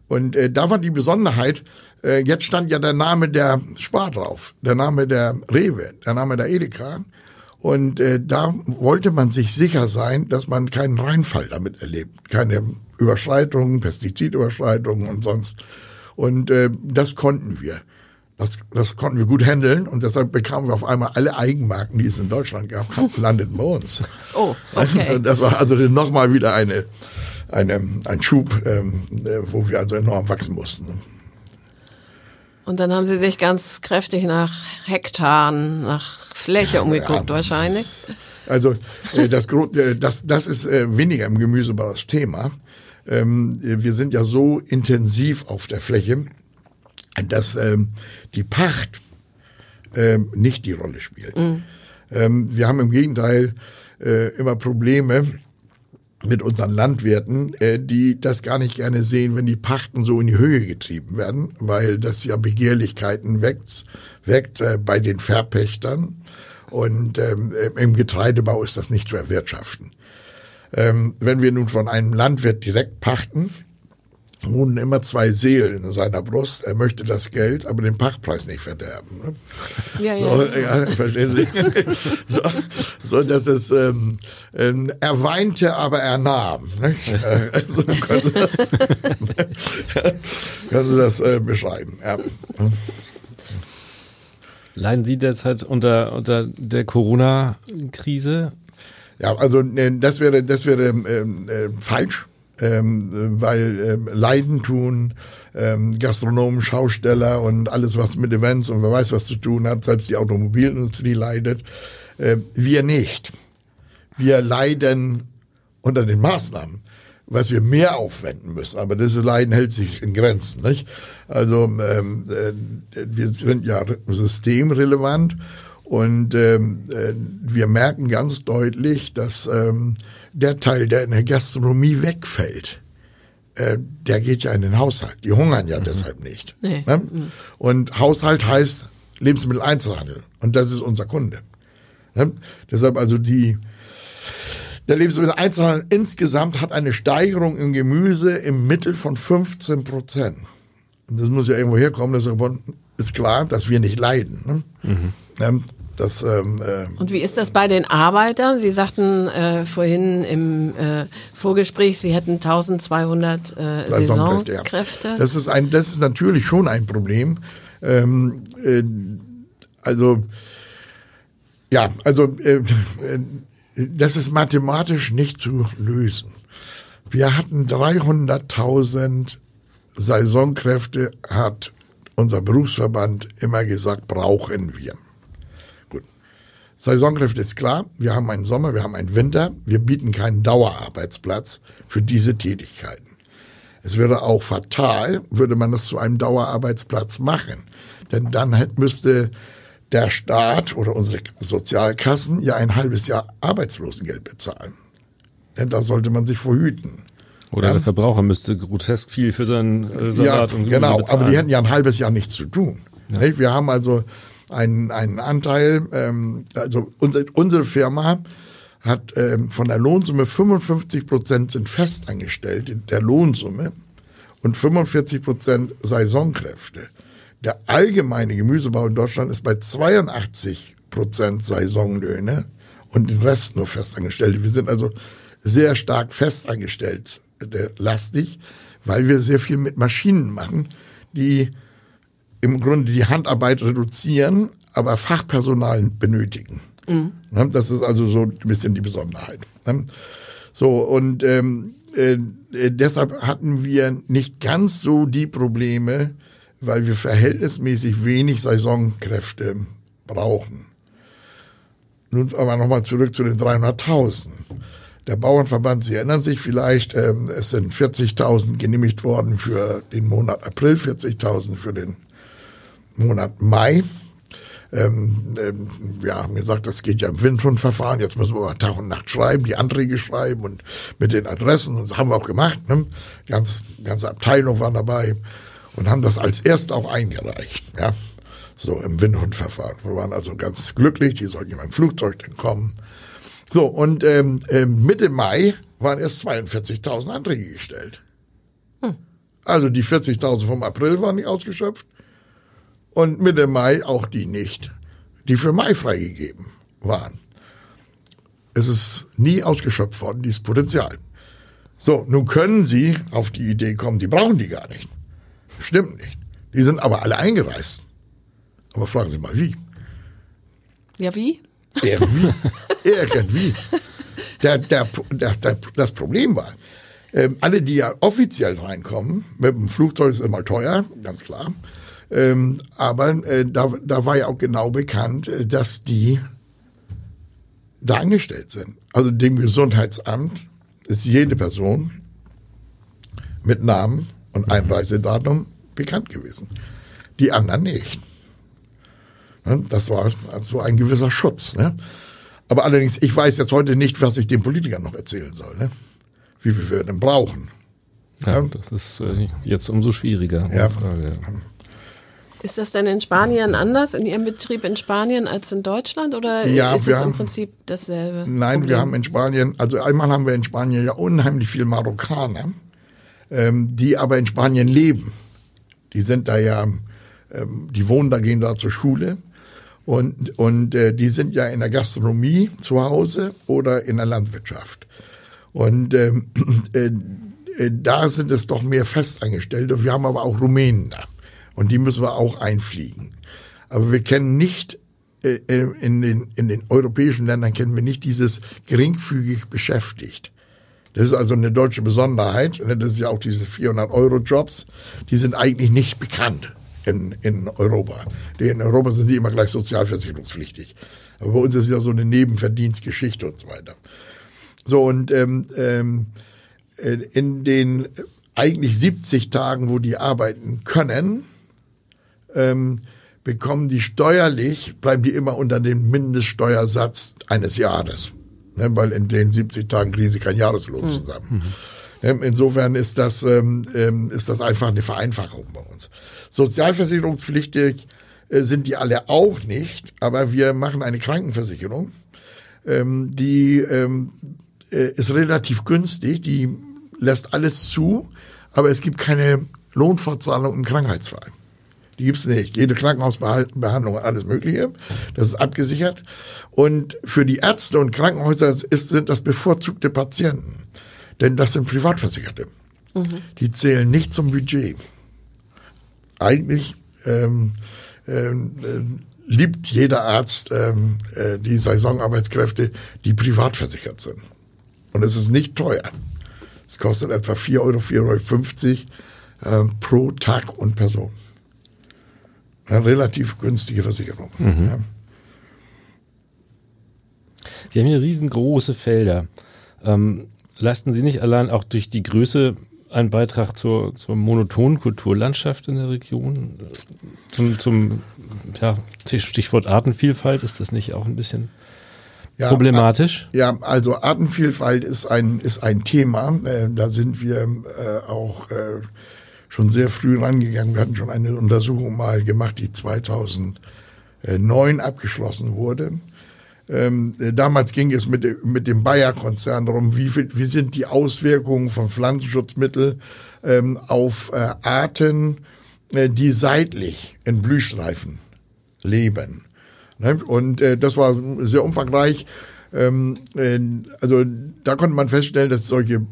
[0.08, 1.62] Und äh, da war die Besonderheit,
[2.02, 6.36] äh, jetzt stand ja der Name der Spar drauf, der Name der Rewe, der Name
[6.36, 7.04] der Edeka.
[7.66, 12.62] Und äh, da wollte man sich sicher sein, dass man keinen Reinfall damit erlebt, keine
[12.96, 15.64] Überschreitungen, Pestizidüberschreitungen und sonst.
[16.14, 17.80] Und äh, das konnten wir.
[18.38, 22.06] Das, das konnten wir gut handeln und deshalb bekamen wir auf einmal alle Eigenmarken, die
[22.06, 24.00] es in Deutschland gab, landeten bei uns.
[24.34, 25.18] Oh, okay.
[25.22, 26.84] Das war also nochmal wieder eine,
[27.50, 31.00] eine, ein Schub, ähm, äh, wo wir also enorm wachsen mussten.
[32.66, 34.52] Und dann haben Sie sich ganz kräftig nach
[34.84, 38.08] Hektaren, nach Fläche umgeguckt Ja, wahrscheinlich.
[38.46, 38.74] Also
[39.14, 42.50] äh, das, äh, das, das ist äh, weniger im Gemüsebau das Thema.
[43.06, 46.24] Ähm, äh, wir sind ja so intensiv auf der Fläche,
[47.28, 47.90] dass ähm,
[48.34, 49.00] die Pacht
[49.94, 51.36] ähm, nicht die Rolle spielt.
[52.10, 53.54] Ähm, wir haben im Gegenteil
[53.98, 55.38] immer Probleme
[56.26, 60.26] mit unseren Landwirten, äh, die das gar nicht gerne sehen, wenn die Pachten so in
[60.26, 63.84] die Höhe getrieben werden, weil das ja Begehrlichkeiten weckt,
[64.24, 66.16] weckt äh, bei den Verpächtern.
[66.70, 69.92] Und ähm, im Getreidebau ist das nicht zu erwirtschaften.
[70.72, 73.50] Ähm, wenn wir nun von einem Landwirt direkt pachten,
[74.42, 76.64] wohnen immer zwei Seelen in seiner Brust.
[76.64, 79.20] Er möchte das Geld, aber den Pachtpreis nicht verderben.
[79.24, 79.34] Ne?
[80.04, 80.84] Ja, So, ja.
[80.84, 81.48] ja, verstehen Sie?
[82.28, 82.40] so,
[83.02, 84.18] so, dass es, ähm,
[84.54, 86.68] ähm, er weinte, aber er nahm.
[86.82, 88.56] Äh, Also können Sie das,
[90.70, 91.98] können Sie das äh, beschreiben.
[92.04, 92.18] Ja.
[94.74, 98.52] Leiden Sie derzeit unter, unter der Corona-Krise?
[99.18, 102.26] Ja, also äh, das wäre das wäre ähm, äh, falsch,
[102.60, 105.14] ähm, weil ähm, Leiden tun,
[105.54, 109.84] ähm, Gastronomen, Schausteller und alles was mit Events und wer weiß was zu tun hat,
[109.84, 111.62] selbst die Automobilindustrie leidet.
[112.18, 113.32] Äh, wir nicht.
[114.16, 115.28] Wir leiden
[115.82, 116.80] unter den Maßnahmen,
[117.26, 118.78] was wir mehr aufwenden müssen.
[118.78, 120.62] Aber dieses Leiden hält sich in Grenzen.
[120.62, 120.88] Nicht?
[121.28, 125.36] Also ähm, äh, wir sind ja systemrelevant
[125.84, 129.94] und ähm, äh, wir merken ganz deutlich, dass ähm,
[130.36, 132.82] der Teil, der in der Gastronomie wegfällt,
[133.54, 135.16] äh, der geht ja in den Haushalt.
[135.24, 136.54] Die hungern ja deshalb nicht.
[136.60, 136.84] Nee.
[136.86, 137.02] Ne?
[137.56, 138.86] Und Haushalt heißt
[139.18, 140.22] Lebensmitteleinzelhandel.
[140.40, 141.38] Und das ist unser Kunde.
[142.14, 142.32] Ne?
[142.70, 143.56] Deshalb also die,
[144.88, 150.36] der Lebensmitteleinzelhandel insgesamt hat eine Steigerung im Gemüse im Mittel von 15 Prozent.
[151.08, 152.12] Das muss ja irgendwo herkommen.
[152.12, 152.26] Das
[152.98, 154.42] ist klar, dass wir nicht leiden.
[154.44, 154.62] Ne?
[155.40, 155.64] Ähm,
[155.96, 158.60] das, ähm, äh, Und wie ist das bei den Arbeitern?
[158.60, 164.58] Sie sagten äh, vorhin im äh, Vorgespräch, Sie hätten 1200 äh, Saisonkräfte, ja.
[164.58, 165.16] Saisonkräfte.
[165.18, 167.38] Das ist ein, das ist natürlich schon ein Problem.
[167.82, 168.82] Ähm, äh,
[169.82, 170.22] also
[171.72, 172.62] ja, also äh, äh,
[173.76, 176.30] das ist mathematisch nicht zu lösen.
[177.10, 179.36] Wir hatten 300.000
[179.96, 181.72] Saisonkräfte hat
[182.16, 184.94] unser Berufsverband immer gesagt, brauchen wir.
[186.76, 187.86] Saisonkräfte ist klar.
[187.98, 189.50] Wir haben einen Sommer, wir haben einen Winter.
[189.64, 193.16] Wir bieten keinen Dauerarbeitsplatz für diese Tätigkeiten.
[193.82, 197.64] Es wäre auch fatal, würde man das zu einem Dauerarbeitsplatz machen.
[198.12, 199.30] Denn dann müsste
[199.92, 204.74] der Staat oder unsere Sozialkassen ja ein halbes Jahr Arbeitslosengeld bezahlen.
[205.56, 207.04] Denn da sollte man sich verhüten.
[207.52, 207.72] Oder ja.
[207.74, 211.20] der Verbraucher müsste grotesk viel für seinen äh, Salat ja, und Gemüse Genau, bezahlen.
[211.20, 212.80] aber die hätten ja ein halbes Jahr nichts zu tun.
[213.12, 213.38] Ja.
[213.38, 214.02] Wir haben also
[214.50, 218.22] einen, einen Anteil, ähm, also unsere, unsere Firma
[218.80, 223.72] hat ähm, von der Lohnsumme 55 Prozent sind festangestellt in der Lohnsumme
[224.42, 226.88] und 45 Prozent Saisonkräfte.
[227.42, 232.46] Der allgemeine Gemüsebau in Deutschland ist bei 82 Prozent Saisonlöhne
[232.90, 234.42] und den Rest nur Festangestellte.
[234.42, 234.90] Wir sind also
[235.42, 237.20] sehr stark festangestellt
[237.76, 238.38] lastig,
[238.84, 240.68] weil wir sehr viel mit Maschinen machen,
[241.12, 241.50] die
[242.40, 246.60] im Grunde die Handarbeit reduzieren, aber Fachpersonal benötigen.
[246.88, 247.12] Mhm.
[247.52, 249.40] Das ist also so ein bisschen die Besonderheit.
[250.52, 252.18] So, und ähm, äh,
[252.70, 256.14] deshalb hatten wir nicht ganz so die Probleme,
[256.60, 259.56] weil wir verhältnismäßig wenig Saisonkräfte
[260.06, 260.66] brauchen.
[262.10, 264.28] Nun aber nochmal zurück zu den 300.000.
[265.06, 270.44] Der Bauernverband, Sie erinnern sich vielleicht, ähm, es sind 40.000 genehmigt worden für den Monat
[270.44, 271.96] April, 40.000 für den
[272.98, 273.82] Monat Mai.
[274.72, 278.00] Ähm, ähm, wir haben gesagt, das geht ja im Windhundverfahren.
[278.00, 280.62] Jetzt müssen wir mal Tag und Nacht schreiben, die Anträge schreiben und
[280.98, 281.76] mit den Adressen.
[281.76, 282.68] Und das haben wir auch gemacht.
[282.68, 282.86] Ne?
[283.26, 285.14] Die ganze, die ganze Abteilung war dabei
[285.76, 287.64] und haben das als erst auch eingereicht.
[287.78, 287.94] Ja?
[288.56, 289.76] So im Windhundverfahren.
[289.84, 291.14] Wir waren also ganz glücklich.
[291.14, 292.74] Die sollten ja beim Flugzeug dann kommen.
[293.52, 298.02] So, und ähm, äh, Mitte Mai waren erst 42.000 Anträge gestellt.
[298.82, 298.96] Hm.
[299.44, 301.86] Also die 40.000 vom April waren nicht ausgeschöpft
[302.96, 304.72] und Mitte Mai auch die nicht,
[305.28, 306.46] die für Mai freigegeben
[306.80, 307.20] waren.
[308.54, 310.96] Es ist nie ausgeschöpft worden, dieses Potenzial.
[311.76, 314.88] So, nun können Sie auf die Idee kommen, die brauchen die gar nicht.
[315.60, 316.16] Stimmt nicht.
[316.54, 317.82] Die sind aber alle eingereist.
[318.72, 319.54] Aber fragen Sie mal, wie?
[320.96, 321.42] Ja, wie?
[321.82, 322.32] Irgendwie.
[322.82, 323.52] Irgendwie.
[324.42, 326.54] Der, der, der, der, das Problem war,
[327.12, 331.52] ähm, alle, die ja offiziell reinkommen, mit dem Flugzeug ist immer teuer, ganz klar.
[332.10, 336.20] Ähm, aber äh, da, da war ja auch genau bekannt, äh, dass die
[337.80, 338.76] da angestellt sind.
[338.92, 340.40] Also dem Gesundheitsamt
[340.86, 341.90] ist jede Person
[343.42, 346.48] mit Namen und Einreisedatum bekannt gewesen.
[347.18, 348.00] Die anderen nicht.
[349.68, 351.56] Das war also ein gewisser Schutz.
[351.56, 351.76] Ne?
[352.48, 355.56] Aber allerdings, ich weiß jetzt heute nicht, was ich den Politikern noch erzählen soll.
[355.56, 355.70] Ne?
[356.40, 357.48] Wie viel wir denn brauchen.
[358.24, 358.48] Ja, ja.
[358.48, 360.50] das ist äh, jetzt umso schwieriger.
[360.52, 360.68] Ja.
[360.68, 361.32] Frage, ja.
[362.42, 366.46] Ist das denn in Spanien anders, in Ihrem Betrieb in Spanien als in Deutschland oder
[366.46, 368.30] ja, ist es im Prinzip dasselbe?
[368.30, 368.68] Nein, Problem?
[368.68, 372.52] wir haben in Spanien, also einmal haben wir in Spanien ja unheimlich viel Marokkaner,
[373.30, 375.12] ähm, die aber in Spanien leben.
[375.92, 376.64] Die sind da ja,
[377.32, 379.16] ähm, die wohnen da, gehen da zur Schule
[379.86, 384.86] und, und äh, die sind ja in der Gastronomie zu Hause oder in der Landwirtschaft.
[385.52, 386.26] Und ähm,
[386.74, 386.90] äh,
[387.56, 389.84] äh, da sind es doch mehr Festangestellte.
[389.84, 391.04] Wir haben aber auch Rumänen da.
[391.56, 393.14] Und die müssen wir auch einfliegen.
[393.68, 394.78] Aber wir kennen nicht,
[395.24, 400.30] äh, äh, in, den, in den europäischen Ländern kennen wir nicht dieses geringfügig beschäftigt.
[400.92, 402.62] Das ist also eine deutsche Besonderheit.
[402.78, 404.66] Das ist ja auch diese 400 Euro Jobs.
[405.10, 408.04] Die sind eigentlich nicht bekannt in, in Europa.
[408.38, 410.74] In Europa sind die immer gleich sozialversicherungspflichtig.
[411.18, 413.74] Aber bei uns ist ja so eine Nebenverdienstgeschichte und so weiter.
[414.64, 416.06] So, und ähm, ähm,
[416.76, 417.88] äh, in den
[418.34, 421.24] eigentlich 70 Tagen, wo die arbeiten können,
[422.36, 422.82] ähm,
[423.24, 428.12] bekommen die steuerlich, bleiben die immer unter dem Mindeststeuersatz eines Jahres.
[428.54, 430.90] Ne, weil in den 70 Tagen kriegen sie keinen Jahreslohn hm.
[430.90, 431.26] zusammen.
[431.30, 431.42] Mhm.
[432.02, 435.90] Ähm, insofern ist das, ähm, ähm, ist das einfach eine Vereinfachung bei uns.
[436.30, 437.86] Sozialversicherungspflichtig
[438.28, 441.90] äh, sind die alle auch nicht, aber wir machen eine Krankenversicherung,
[442.66, 444.12] ähm, die ähm,
[444.70, 446.48] äh, ist relativ günstig, die
[447.00, 448.08] lässt alles zu,
[448.52, 451.32] aber es gibt keine Lohnfortzahlung im Krankheitsfall.
[451.98, 452.56] Die gibt's nicht.
[452.56, 454.72] Jede Krankenhausbehandlung, alles Mögliche.
[455.14, 456.02] Das ist abgesichert.
[456.50, 460.66] Und für die Ärzte und Krankenhäuser ist, sind das bevorzugte Patienten.
[461.20, 462.46] Denn das sind Privatversicherte.
[462.94, 463.22] Mhm.
[463.38, 464.76] Die zählen nicht zum Budget.
[466.18, 467.52] Eigentlich ähm,
[468.06, 472.70] ähm, äh, liebt jeder Arzt ähm, äh, die Saisonarbeitskräfte,
[473.04, 474.20] die privat versichert sind.
[474.92, 475.82] Und es ist nicht teuer.
[476.66, 478.86] Es kostet etwa 4 Euro, 4,50
[479.42, 481.10] Euro äh, pro Tag und Person.
[482.66, 484.30] Eine relativ günstige Versicherung.
[484.38, 484.66] Mhm.
[484.66, 484.78] Ja.
[487.70, 489.26] Sie haben hier riesengroße Felder.
[489.84, 492.56] Ähm, leisten Sie nicht allein auch durch die Größe
[492.90, 496.54] einen Beitrag zur, zur monotonen Kulturlandschaft in der Region?
[497.28, 498.02] Zum, zum
[498.60, 501.50] ja, Stichwort Artenvielfalt, ist das nicht auch ein bisschen
[502.38, 503.28] ja, problematisch?
[503.32, 506.38] Ja, also Artenvielfalt ist ein, ist ein Thema.
[506.44, 508.82] Äh, da sind wir äh, auch äh,
[509.48, 510.74] schon sehr früh rangegangen.
[510.74, 515.92] Wir hatten schon eine Untersuchung mal gemacht, die 2009 abgeschlossen wurde.
[516.68, 521.88] Ähm, damals ging es mit, mit dem Bayer-Konzern darum, wie, wie sind die Auswirkungen von
[521.88, 523.00] Pflanzenschutzmitteln
[523.44, 525.38] ähm, auf äh, Arten,
[525.92, 528.18] äh, die seitlich in Blühstreifen
[528.82, 529.44] leben.
[529.98, 530.18] Ne?
[530.26, 532.26] Und äh, das war sehr umfangreich.
[532.72, 533.60] Ähm, äh,
[534.00, 534.24] also
[534.64, 536.04] da konnte man feststellen, dass solche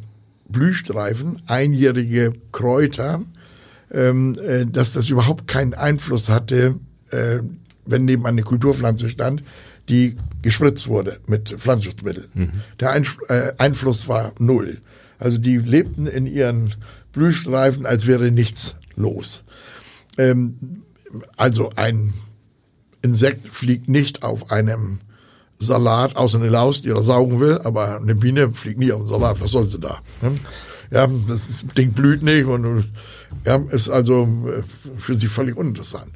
[0.49, 3.23] Blühstreifen, einjährige Kräuter,
[3.91, 6.77] ähm, äh, dass das überhaupt keinen Einfluss hatte,
[7.11, 7.39] äh,
[7.87, 9.43] wenn neben eine Kulturpflanze stand,
[9.89, 12.29] die gespritzt wurde mit Pflanzenschutzmitteln.
[12.35, 12.53] Mhm.
[12.81, 14.81] Der äh, Einfluss war null.
[15.19, 16.75] Also die lebten in ihren
[17.13, 19.45] Blühstreifen, als wäre nichts los.
[20.19, 20.83] Ähm,
[21.37, 22.15] also ein
[23.03, 25.01] Insekt fliegt nicht auf einem
[25.59, 29.09] Salat, außer eine Laus, die er saugen will, aber eine Biene fliegt nie auf den
[29.09, 29.41] Salat.
[29.41, 29.99] Was soll sie da?
[30.91, 32.85] Ja, das Ding blüht nicht und
[33.45, 34.63] ja, ist also äh,
[34.97, 36.13] für sie völlig uninteressant.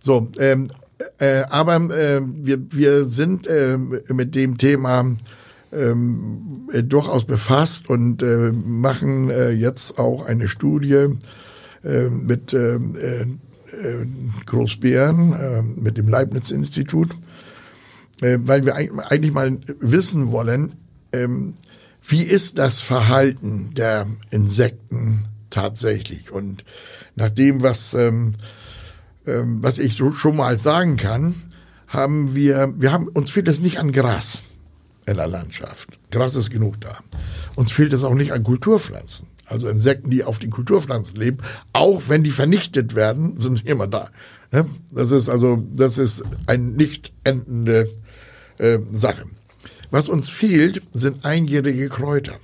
[0.00, 0.70] So, ähm,
[1.18, 5.16] äh, aber äh, wir, wir sind äh, mit dem Thema
[5.72, 11.08] ähm, äh, durchaus befasst und äh, machen äh, jetzt auch eine Studie
[11.82, 13.26] äh, mit äh, äh,
[14.46, 17.10] Großbären, äh, mit dem Leibniz-Institut,
[18.20, 20.74] äh, weil wir eigentlich mal wissen wollen,
[21.12, 21.28] äh,
[22.06, 26.30] wie ist das Verhalten der Insekten tatsächlich?
[26.30, 26.64] Und
[27.16, 28.34] nach dem, was ähm,
[29.26, 31.34] ähm, was ich so schon mal sagen kann,
[31.86, 34.42] haben wir, wir haben, uns fehlt es nicht an Gras
[35.06, 35.98] in der Landschaft.
[36.10, 36.98] Gras ist genug da.
[37.54, 39.28] Uns fehlt es auch nicht an Kulturpflanzen.
[39.46, 41.38] Also Insekten, die auf den Kulturpflanzen leben,
[41.72, 44.08] auch wenn die vernichtet werden, sind immer da.
[44.50, 44.66] Ne?
[44.90, 47.88] Das ist also, das ist eine nicht endende
[48.58, 49.24] äh, Sache.
[49.90, 52.34] Was uns fehlt, sind einjährige Kräuter.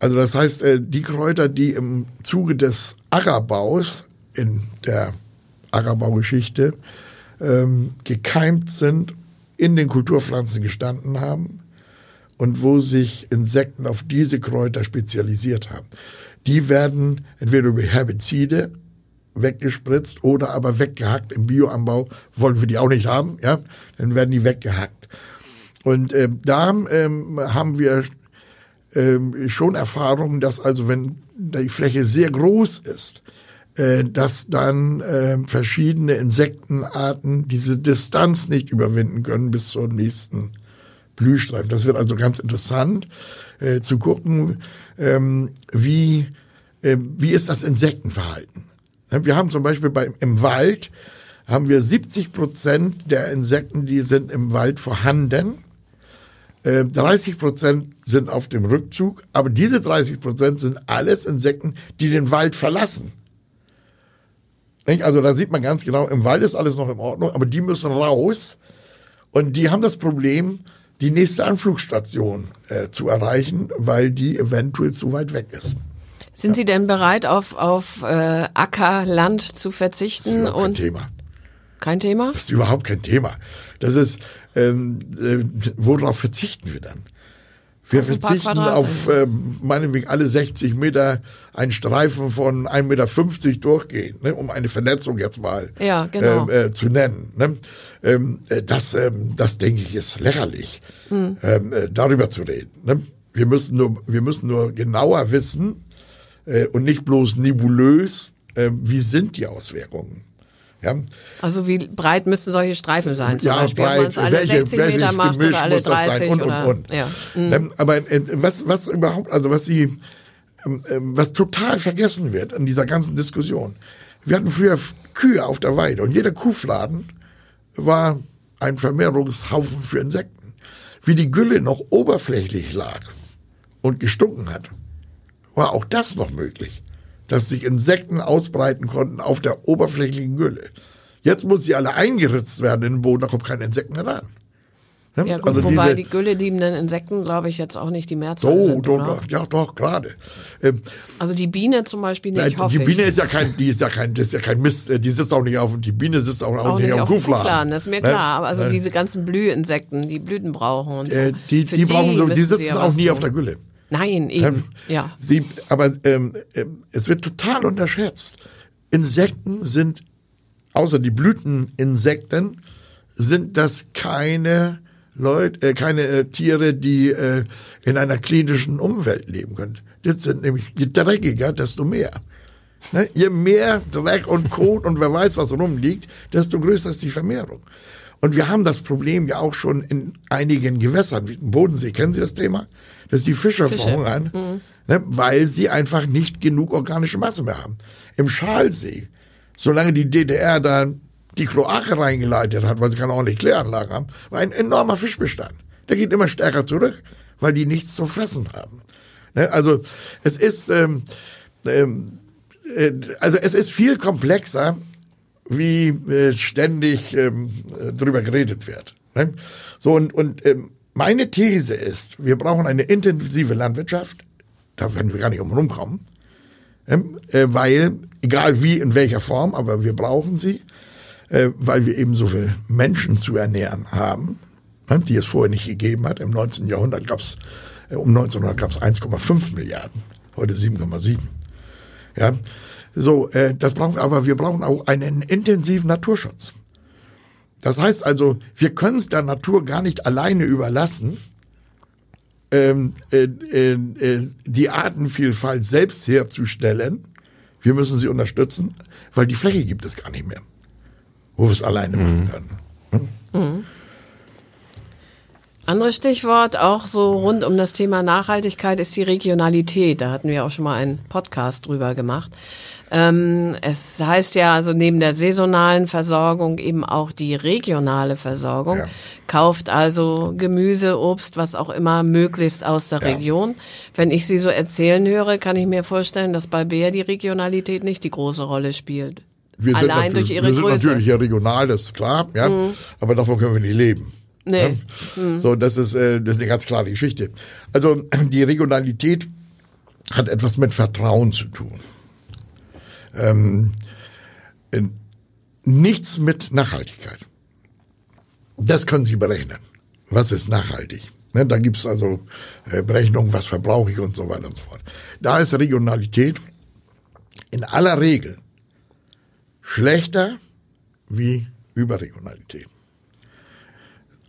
[0.00, 5.12] Also das heißt, äh, die Kräuter, die im Zuge des Ackerbaus in der
[5.70, 6.72] Ackerbaugeschichte
[7.40, 9.14] ähm, gekeimt sind,
[9.56, 11.60] in den Kulturpflanzen gestanden haben
[12.36, 15.86] und wo sich Insekten auf diese Kräuter spezialisiert haben.
[16.46, 18.70] Die werden entweder über Herbizide
[19.42, 21.32] weggespritzt oder aber weggehackt.
[21.32, 23.58] Im Bioanbau wollen wir die auch nicht haben, ja,
[23.96, 25.08] dann werden die weggehackt.
[25.84, 28.04] Und äh, da ähm, haben wir
[28.94, 33.22] ähm, schon Erfahrungen, dass also wenn die Fläche sehr groß ist,
[33.76, 40.52] äh, dass dann äh, verschiedene Insektenarten diese Distanz nicht überwinden können bis zur nächsten
[41.14, 41.68] Blühstreifen.
[41.68, 43.06] Das wird also ganz interessant
[43.60, 44.62] äh, zu gucken,
[44.98, 46.26] ähm, wie,
[46.82, 48.64] äh, wie ist das Insektenverhalten.
[49.10, 50.90] Wir haben zum Beispiel bei, im Wald
[51.46, 55.64] haben wir 70 Prozent der Insekten, die sind im Wald vorhanden.
[56.62, 62.10] 30 äh, Prozent sind auf dem Rückzug, aber diese 30 Prozent sind alles Insekten, die
[62.10, 63.12] den Wald verlassen.
[65.02, 67.60] Also da sieht man ganz genau, im Wald ist alles noch in Ordnung, aber die
[67.60, 68.56] müssen raus
[69.30, 70.60] und die haben das Problem,
[71.00, 75.76] die nächste Anflugstation äh, zu erreichen, weil die eventuell zu weit weg ist.
[76.38, 76.54] Sind.
[76.54, 80.44] Sie denn bereit, auf, auf äh, Ackerland zu verzichten?
[80.44, 81.08] Das ist und kein Thema.
[81.80, 82.26] Kein Thema?
[82.32, 83.32] Das ist überhaupt kein Thema.
[83.80, 84.20] Das ist,
[84.54, 85.44] ähm, äh,
[85.76, 87.02] worauf verzichten wir dann?
[87.90, 91.22] Wir verzichten auf äh, meinetwegen alle 60 Meter
[91.54, 96.48] einen Streifen von 1,50 Meter durchgehen, ne, um eine Vernetzung jetzt mal ja, genau.
[96.48, 97.32] äh, äh, zu nennen.
[97.36, 97.56] Ne?
[98.04, 101.38] Ähm, äh, das, ähm, das denke ich, ist lächerlich, hm.
[101.42, 102.70] ähm, äh, darüber zu reden.
[102.84, 103.00] Ne?
[103.32, 105.84] Wir, müssen nur, wir müssen nur genauer wissen
[106.48, 110.24] äh, und nicht bloß nebulös, äh, wie sind die Auswirkungen.
[110.80, 110.96] Ja.
[111.42, 113.40] Also wie breit müssten solche Streifen sein?
[113.40, 116.88] Zum ja, Beispiel, breit, alle welche, 60 Meter macht oder alle 30 und, oder, und,
[116.88, 116.94] und.
[116.94, 117.10] Ja.
[117.34, 117.72] Mhm.
[117.76, 119.98] Aber äh, was, was überhaupt, also was sie,
[120.64, 123.74] ähm, ähm, was total vergessen wird in dieser ganzen Diskussion.
[124.24, 124.78] Wir hatten früher
[125.14, 127.08] Kühe auf der Weide und jeder Kuhfladen
[127.74, 128.20] war
[128.60, 130.52] ein Vermehrungshaufen für Insekten.
[131.02, 133.00] Wie die Gülle noch oberflächlich lag
[133.82, 134.70] und gestunken hat,
[135.58, 136.82] war auch das noch möglich
[137.28, 140.62] dass sich Insekten ausbreiten konnten auf der oberflächlichen Gülle.
[141.22, 144.22] Jetzt muss sie alle eingeritzt werden in den Boden, da kommt kein Insekten mehr ran.
[145.14, 145.26] Ne?
[145.28, 148.16] Ja, gut, also wobei diese, die Gülle liebenden Insekten, glaube ich, jetzt auch nicht die
[148.16, 150.12] Mehrzahl so, sind, doch, doch, ja, doch, gerade.
[150.62, 150.80] Ähm,
[151.18, 153.08] Also die Biene zum Beispiel nicht, Nein, hoffe die Biene ich.
[153.08, 155.32] ist ja kein, die ist ja kein, das ist ja kein Mist, äh, die sitzt
[155.34, 158.00] auch nicht auf, die Biene sitzt auch, auch nicht auf dem Kuhfladen, das ist mir
[158.00, 158.36] klar.
[158.38, 158.70] Aber also Ne?
[158.70, 161.18] diese ganzen Blühinsekten, die Blüten brauchen und so.
[161.18, 163.12] Äh, die, Für die brauchen so, die sitzen ja auch nie tun.
[163.12, 163.56] auf der Gülle.
[163.90, 164.64] Nein, eben.
[164.86, 165.16] ja.
[165.18, 168.36] Sie, aber ähm, ähm, es wird total unterschätzt.
[168.90, 170.02] Insekten sind,
[170.72, 172.60] außer die Blüteninsekten,
[173.16, 174.80] sind das keine
[175.14, 177.44] Leute, äh, keine äh, Tiere, die äh,
[177.82, 179.78] in einer klinischen Umwelt leben können.
[180.02, 182.12] Das sind nämlich, je dreckiger, desto mehr.
[182.92, 183.08] Ne?
[183.14, 187.60] Je mehr Dreck und Kot und wer weiß, was rumliegt, desto größer ist die Vermehrung.
[188.20, 191.92] Und wir haben das Problem ja auch schon in einigen Gewässern, wie im Bodensee.
[191.92, 192.66] Kennen Sie das Thema?
[193.10, 193.82] Dass die Fische, Fische.
[193.82, 195.02] verhungern, ne?
[195.06, 197.78] weil sie einfach nicht genug organische Masse mehr haben.
[198.16, 199.08] Im Schalsee,
[199.56, 200.86] solange die DDR da
[201.36, 205.54] die Kloake reingeleitet hat, weil sie keine ordentliche Kläranlage haben, war ein enormer Fischbestand.
[205.88, 207.02] Der geht immer stärker zurück,
[207.38, 208.82] weil die nichts zu fressen haben.
[209.34, 209.50] Ne?
[209.52, 209.82] Also
[210.24, 211.04] es ist ähm,
[211.64, 212.18] ähm,
[212.76, 214.76] äh, also es ist viel komplexer,
[215.48, 218.94] wie äh, ständig ähm, äh, drüber geredet wird.
[219.14, 219.32] Ne?
[219.78, 224.18] So und, und ähm, meine These ist, wir brauchen eine intensive Landwirtschaft.
[224.76, 226.06] Da werden wir gar nicht umherum kommen,
[226.86, 227.04] ne?
[227.28, 227.92] äh, weil
[228.22, 230.62] egal wie in welcher Form, aber wir brauchen sie,
[231.28, 234.38] äh, weil wir eben so viele Menschen zu ernähren haben,
[234.88, 235.00] ne?
[235.00, 236.20] die es vorher nicht gegeben hat.
[236.20, 236.68] Im 19.
[236.68, 237.36] Jahrhundert gab es
[237.90, 240.02] äh, um 1900 gab es 1,5 Milliarden,
[240.36, 241.18] heute 7,7.
[242.16, 242.32] Ja,
[242.98, 246.54] so, äh, das brauchen wir, aber wir brauchen auch einen intensiven Naturschutz.
[247.60, 251.18] Das heißt also, wir können es der Natur gar nicht alleine überlassen,
[252.50, 257.04] ähm, äh, äh, äh, die Artenvielfalt selbst herzustellen.
[257.60, 258.74] Wir müssen sie unterstützen,
[259.14, 260.40] weil die Fläche gibt es gar nicht mehr,
[261.36, 263.64] wo wir es alleine machen können.
[265.66, 270.00] Anderes Stichwort, auch so rund um das Thema Nachhaltigkeit, ist die Regionalität.
[270.00, 272.32] Da hatten wir auch schon mal einen Podcast drüber gemacht.
[272.90, 278.78] Ähm, es heißt ja also neben der saisonalen Versorgung eben auch die regionale Versorgung.
[278.78, 278.86] Ja.
[279.26, 283.08] Kauft also Gemüse, Obst, was auch immer möglichst aus der Ja.
[283.08, 283.54] Region.
[283.94, 287.84] Wenn ich Sie so erzählen höre, kann ich mir vorstellen, dass bei Bär die Regionalität
[287.84, 289.22] nicht die große Rolle spielt.
[289.58, 290.86] Wir Allein durch ihre wir sind Größe.
[290.86, 290.92] Mhm.
[290.92, 292.48] natürlich ja regional, das ist klar, ja,
[293.00, 294.12] aber davon können wir nicht leben.
[294.44, 294.76] Nee.
[295.16, 295.38] Ja?
[295.38, 297.30] So, das ist, äh, das ist eine ganz klare Geschichte.
[297.72, 299.28] Also die Regionalität
[300.12, 301.80] hat etwas mit Vertrauen zu tun.
[303.18, 303.72] Ähm,
[304.70, 304.82] äh,
[305.64, 307.18] nichts mit Nachhaltigkeit.
[308.56, 309.58] Das können Sie berechnen.
[310.10, 311.02] Was ist nachhaltig?
[311.34, 312.20] Ne, da gibt's also
[312.70, 314.80] äh, Berechnungen, was verbrauche ich und so weiter und so fort.
[315.20, 316.40] Da ist Regionalität
[317.50, 318.38] in aller Regel
[319.60, 320.38] schlechter
[321.08, 322.66] wie Überregionalität.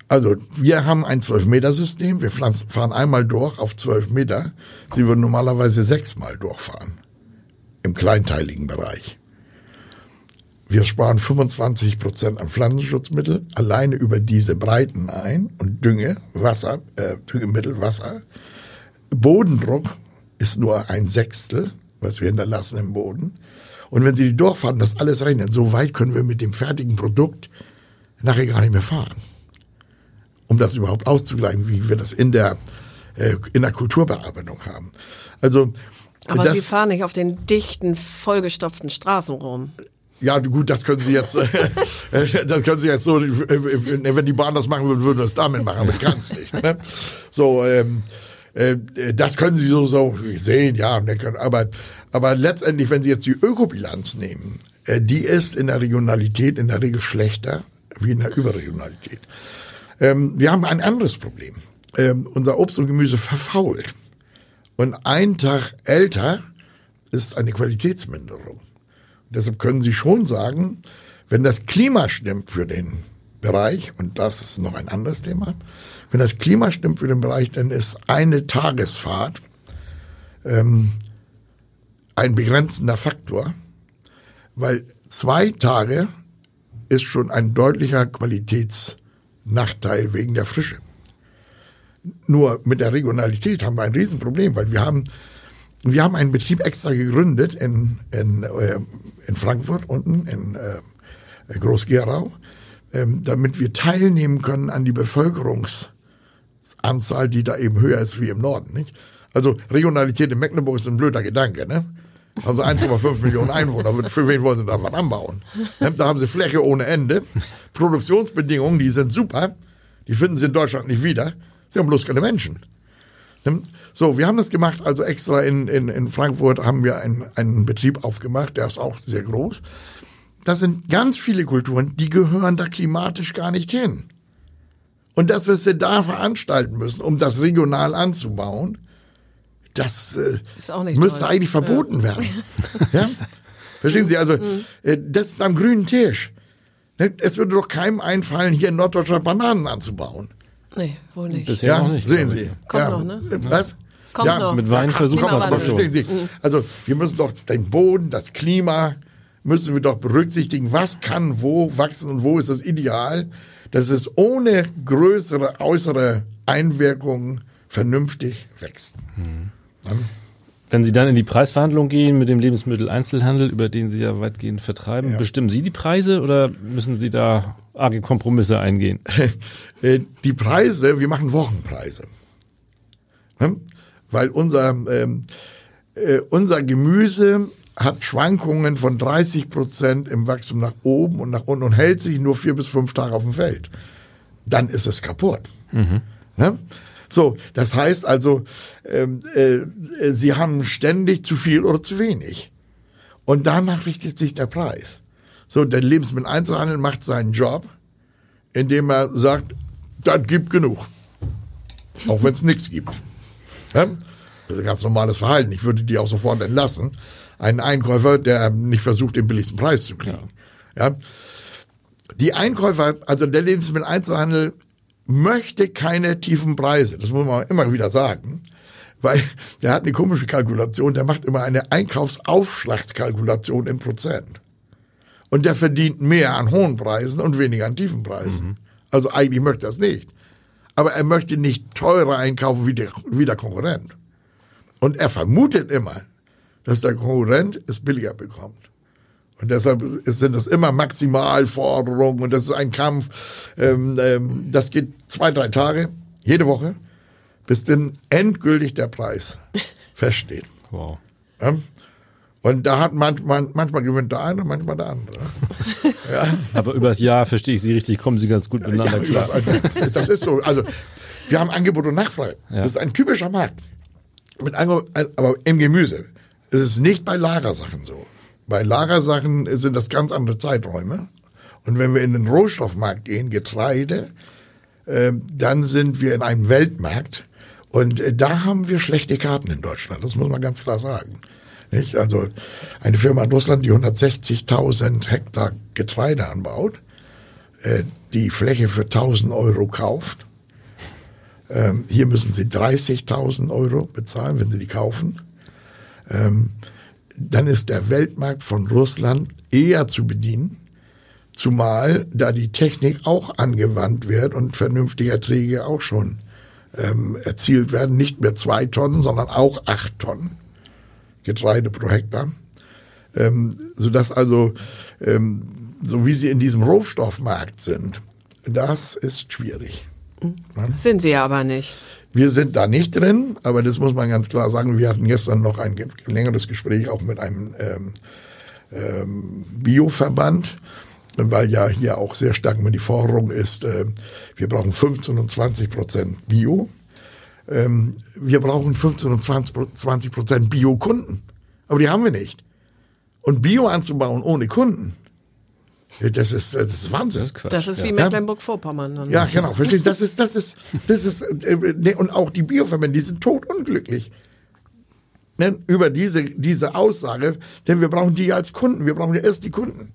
[0.09, 2.21] Also wir haben ein 12-Meter-System.
[2.21, 4.53] Wir fahren einmal durch auf 12 Meter.
[4.93, 6.99] Sie würden normalerweise sechsmal durchfahren
[7.83, 9.19] im kleinteiligen Bereich.
[10.71, 17.17] Wir sparen 25 Prozent an Pflanzenschutzmittel alleine über diese Breiten ein und Dünge, Wasser, äh,
[17.31, 18.21] Düngemittel, Wasser.
[19.09, 19.97] Bodendruck
[20.37, 21.71] ist nur ein Sechstel,
[22.01, 23.39] was wir hinterlassen im Boden.
[23.89, 26.95] Und wenn Sie die durchfahren, das alles rechnen, so weit können wir mit dem fertigen
[26.95, 27.49] Produkt
[28.21, 29.15] nachher gar nicht mehr fahren.
[30.45, 32.57] Um das überhaupt auszugleichen, wie wir das in der,
[33.15, 34.91] äh, in der Kulturbearbeitung haben.
[35.41, 35.73] Also,
[36.29, 39.71] Aber das, Sie fahren nicht auf den dichten, vollgestopften Straßen rum.
[40.21, 41.35] ja, gut, das können Sie jetzt,
[42.11, 45.63] das können Sie jetzt so, wenn die Bahn das machen würde, würden wir es damit
[45.63, 46.53] machen, aber die kann es nicht.
[46.53, 46.77] Ne?
[47.31, 48.03] So, ähm,
[48.53, 48.77] äh,
[49.13, 51.67] das können Sie so, so sehen, ja, ne, aber,
[52.11, 56.67] aber letztendlich, wenn Sie jetzt die Ökobilanz nehmen, äh, die ist in der Regionalität in
[56.67, 57.63] der Regel schlechter
[57.99, 59.19] wie in der Überregionalität.
[59.99, 61.55] Ähm, wir haben ein anderes Problem.
[61.97, 63.93] Ähm, unser Obst und Gemüse verfault.
[64.79, 66.41] Und ein Tag älter
[67.11, 68.61] ist eine Qualitätsminderung.
[69.29, 70.81] Deshalb können Sie schon sagen,
[71.27, 73.03] wenn das Klima stimmt für den
[73.41, 75.53] Bereich, und das ist noch ein anderes Thema,
[76.11, 79.41] wenn das Klima stimmt für den Bereich, dann ist eine Tagesfahrt
[80.45, 80.93] ähm,
[82.15, 83.53] ein begrenzender Faktor,
[84.55, 86.07] weil zwei Tage
[86.87, 90.77] ist schon ein deutlicher Qualitätsnachteil wegen der Frische.
[92.27, 95.03] Nur mit der Regionalität haben wir ein Riesenproblem, weil wir haben,
[95.83, 98.79] wir haben einen Betrieb extra gegründet in, in, äh,
[99.27, 100.79] in Frankfurt unten, in äh,
[101.59, 102.31] Groß-Gerau,
[102.93, 108.39] ähm, damit wir teilnehmen können an die Bevölkerungsanzahl, die da eben höher ist wie im
[108.39, 108.73] Norden.
[108.73, 108.95] Nicht?
[109.33, 111.67] Also Regionalität in Mecklenburg ist ein blöder Gedanke.
[111.67, 111.85] Ne?
[112.45, 114.09] Haben sie 1,5 Millionen Einwohner.
[114.09, 115.43] Für wen wollen sie da was anbauen?
[115.79, 115.91] Ne?
[115.91, 117.23] Da haben sie Fläche ohne Ende.
[117.73, 119.55] Produktionsbedingungen, die sind super.
[120.07, 121.33] Die finden sie in Deutschland nicht wieder.
[121.69, 122.59] Sie haben bloß keine Menschen.
[123.93, 127.65] So, wir haben das gemacht, also extra in, in, in Frankfurt haben wir einen, einen
[127.65, 129.61] Betrieb aufgemacht, der ist auch sehr groß.
[130.43, 134.05] Das sind ganz viele Kulturen, die gehören da klimatisch gar nicht hin.
[135.15, 138.77] Und dass wir sie da veranstalten müssen, um das regional anzubauen,
[139.73, 140.39] das äh,
[140.95, 141.29] müsste toll.
[141.29, 142.03] eigentlich verboten ja.
[142.03, 142.43] werden.
[142.93, 143.09] ja?
[143.81, 144.17] Verstehen Sie?
[144.17, 144.65] Also, mhm.
[144.83, 146.31] äh, das ist am grünen Tisch.
[146.97, 150.29] Ne, es würde doch keinem einfallen, hier in Norddeutschland Bananen anzubauen.
[150.75, 151.47] Nee, wohl nicht.
[151.47, 152.07] Bisher ja, noch nicht.
[152.07, 152.49] Sehen Sie.
[152.67, 152.89] Kommt ja.
[152.89, 153.21] noch, ne?
[153.49, 153.75] Was?
[154.13, 154.55] Kommt ja, noch.
[154.55, 156.05] Mit Wein versuchen wir es Sie?
[156.41, 158.95] Also, wir müssen doch den Boden, das Klima,
[159.43, 163.27] müssen wir doch berücksichtigen, was kann wo wachsen und wo ist das Ideal,
[163.71, 168.95] dass es ohne größere äußere Einwirkungen vernünftig wächst.
[169.15, 169.51] Mhm.
[170.71, 174.61] Wenn Sie dann in die Preisverhandlung gehen mit dem Lebensmitteleinzelhandel, über den Sie ja weitgehend
[174.61, 175.17] vertreiben, ja.
[175.17, 178.99] bestimmen Sie die Preise oder müssen Sie da arge Kompromisse eingehen?
[179.81, 182.05] Äh, die Preise, wir machen Wochenpreise.
[183.37, 183.61] Hm?
[184.11, 185.23] Weil unser, ähm,
[185.95, 191.63] äh, unser Gemüse hat Schwankungen von 30 Prozent im Wachstum nach oben und nach unten
[191.63, 193.69] und hält sich nur vier bis fünf Tage auf dem Feld.
[194.45, 195.43] Dann ist es kaputt.
[195.71, 196.01] Mhm.
[196.35, 196.57] Ja?
[197.07, 198.43] So, das heißt also,
[198.85, 199.59] ähm, äh,
[200.11, 202.51] sie haben ständig zu viel oder zu wenig.
[203.25, 205.01] Und danach richtet sich der Preis.
[205.49, 207.67] So, der Lebensmitteleinzelhandel macht seinen Job,
[208.53, 209.55] indem er sagt,
[209.97, 210.77] das gibt genug.
[212.07, 212.91] Auch wenn es nichts gibt.
[213.73, 213.87] Ja?
[213.87, 213.97] Das
[214.47, 215.51] ist ein ganz normales Verhalten.
[215.51, 216.95] Ich würde die auch sofort entlassen.
[217.39, 220.29] Einen Einkäufer, der nicht versucht, den billigsten Preis zu kriegen.
[220.77, 220.89] Ja.
[220.89, 220.97] ja?
[222.15, 224.53] Die Einkäufer, also der Lebensmitteleinzelhandel
[225.07, 226.99] möchte keine tiefen Preise.
[226.99, 228.43] Das muss man immer wieder sagen.
[229.01, 229.23] Weil
[229.63, 234.41] der hat eine komische Kalkulation, der macht immer eine Einkaufsaufschlagskalkulation in Prozent.
[235.29, 238.47] Und der verdient mehr an hohen Preisen und weniger an tiefen Preisen.
[238.47, 238.57] Mhm.
[238.91, 240.09] Also eigentlich möchte er es nicht.
[240.75, 243.95] Aber er möchte nicht teurer einkaufen wie der, wie der Konkurrent.
[244.79, 246.01] Und er vermutet immer,
[246.63, 248.69] dass der Konkurrent es billiger bekommt.
[249.41, 253.53] Und deshalb sind das immer Maximalforderungen und das ist ein Kampf.
[253.57, 255.89] Ähm, ähm, das geht zwei, drei Tage,
[256.21, 256.75] jede Woche,
[257.47, 259.37] bis dann endgültig der Preis
[259.93, 260.45] feststeht.
[260.71, 260.97] Wow.
[261.41, 261.55] Ja?
[262.41, 265.17] Und da hat manchmal, manchmal gewinnt der eine, manchmal der andere.
[266.11, 266.25] ja.
[266.53, 269.41] Aber über das Jahr verstehe ich Sie richtig, kommen Sie ganz gut miteinander ja, klar.
[269.61, 270.39] Das, das, ist so.
[270.41, 270.63] Also
[271.27, 272.37] wir haben Angebot und Nachfrage.
[272.49, 272.57] Ja.
[272.57, 273.59] Das ist ein typischer Markt.
[274.41, 276.05] Mit Angebot, aber im Gemüse.
[276.51, 278.05] Es ist nicht bei Lagersachen so.
[278.47, 281.09] Bei Lagersachen sind das ganz andere Zeiträume.
[281.65, 284.11] Und wenn wir in den Rohstoffmarkt gehen, Getreide,
[284.85, 287.25] äh, dann sind wir in einem Weltmarkt.
[287.69, 290.03] Und äh, da haben wir schlechte Karten in Deutschland.
[290.03, 291.19] Das muss man ganz klar sagen.
[291.71, 291.97] Nicht?
[291.97, 292.27] Also
[292.81, 296.79] eine Firma in Russland, die 160.000 Hektar Getreide anbaut,
[297.61, 300.25] äh, die Fläche für 1000 Euro kauft.
[301.49, 305.21] Ähm, hier müssen sie 30.000 Euro bezahlen, wenn sie die kaufen.
[306.09, 306.51] Ähm,
[307.15, 310.57] dann ist der Weltmarkt von Russland eher zu bedienen,
[311.35, 316.19] zumal da die Technik auch angewandt wird und vernünftige Erträge auch schon
[316.75, 317.97] ähm, erzielt werden.
[317.97, 320.37] Nicht mehr zwei Tonnen, sondern auch acht Tonnen
[321.29, 322.31] Getreide pro Hektar.
[323.15, 324.53] Ähm, sodass also,
[324.99, 325.43] ähm,
[325.83, 328.01] so wie sie in diesem Rohstoffmarkt sind,
[328.45, 329.85] das ist schwierig.
[330.75, 331.73] Sind sie aber nicht.
[332.11, 334.77] Wir sind da nicht drin, aber das muss man ganz klar sagen.
[334.79, 335.75] Wir hatten gestern noch ein
[336.07, 337.93] längeres Gespräch auch mit einem ähm,
[338.71, 340.57] ähm, Bioverband,
[341.17, 343.85] weil ja hier auch sehr stark immer die Forderung ist, äh,
[344.35, 346.69] wir brauchen 15 und 20 Prozent Bio.
[347.49, 351.23] Ähm, wir brauchen 15 und 20 Prozent Bio-Kunden.
[351.67, 352.43] Aber die haben wir nicht.
[353.21, 354.95] Und Bio anzubauen ohne Kunden,
[355.99, 357.21] das ist, das ist Wahnsinn.
[357.21, 357.93] Das ist, Quatsch, das ist wie ja.
[357.93, 359.09] Mecklenburg-Vorpommern.
[359.09, 359.53] Ja, genau.
[359.53, 359.85] Versteht?
[359.85, 360.55] Das ist, das ist,
[360.87, 364.11] das ist, äh, nee, und auch die Bioverbände, die sind totunglücklich.
[365.37, 367.37] Ne, über diese, diese Aussage,
[367.67, 368.85] denn wir brauchen die als Kunden.
[368.85, 369.93] Wir brauchen ja erst die Kunden.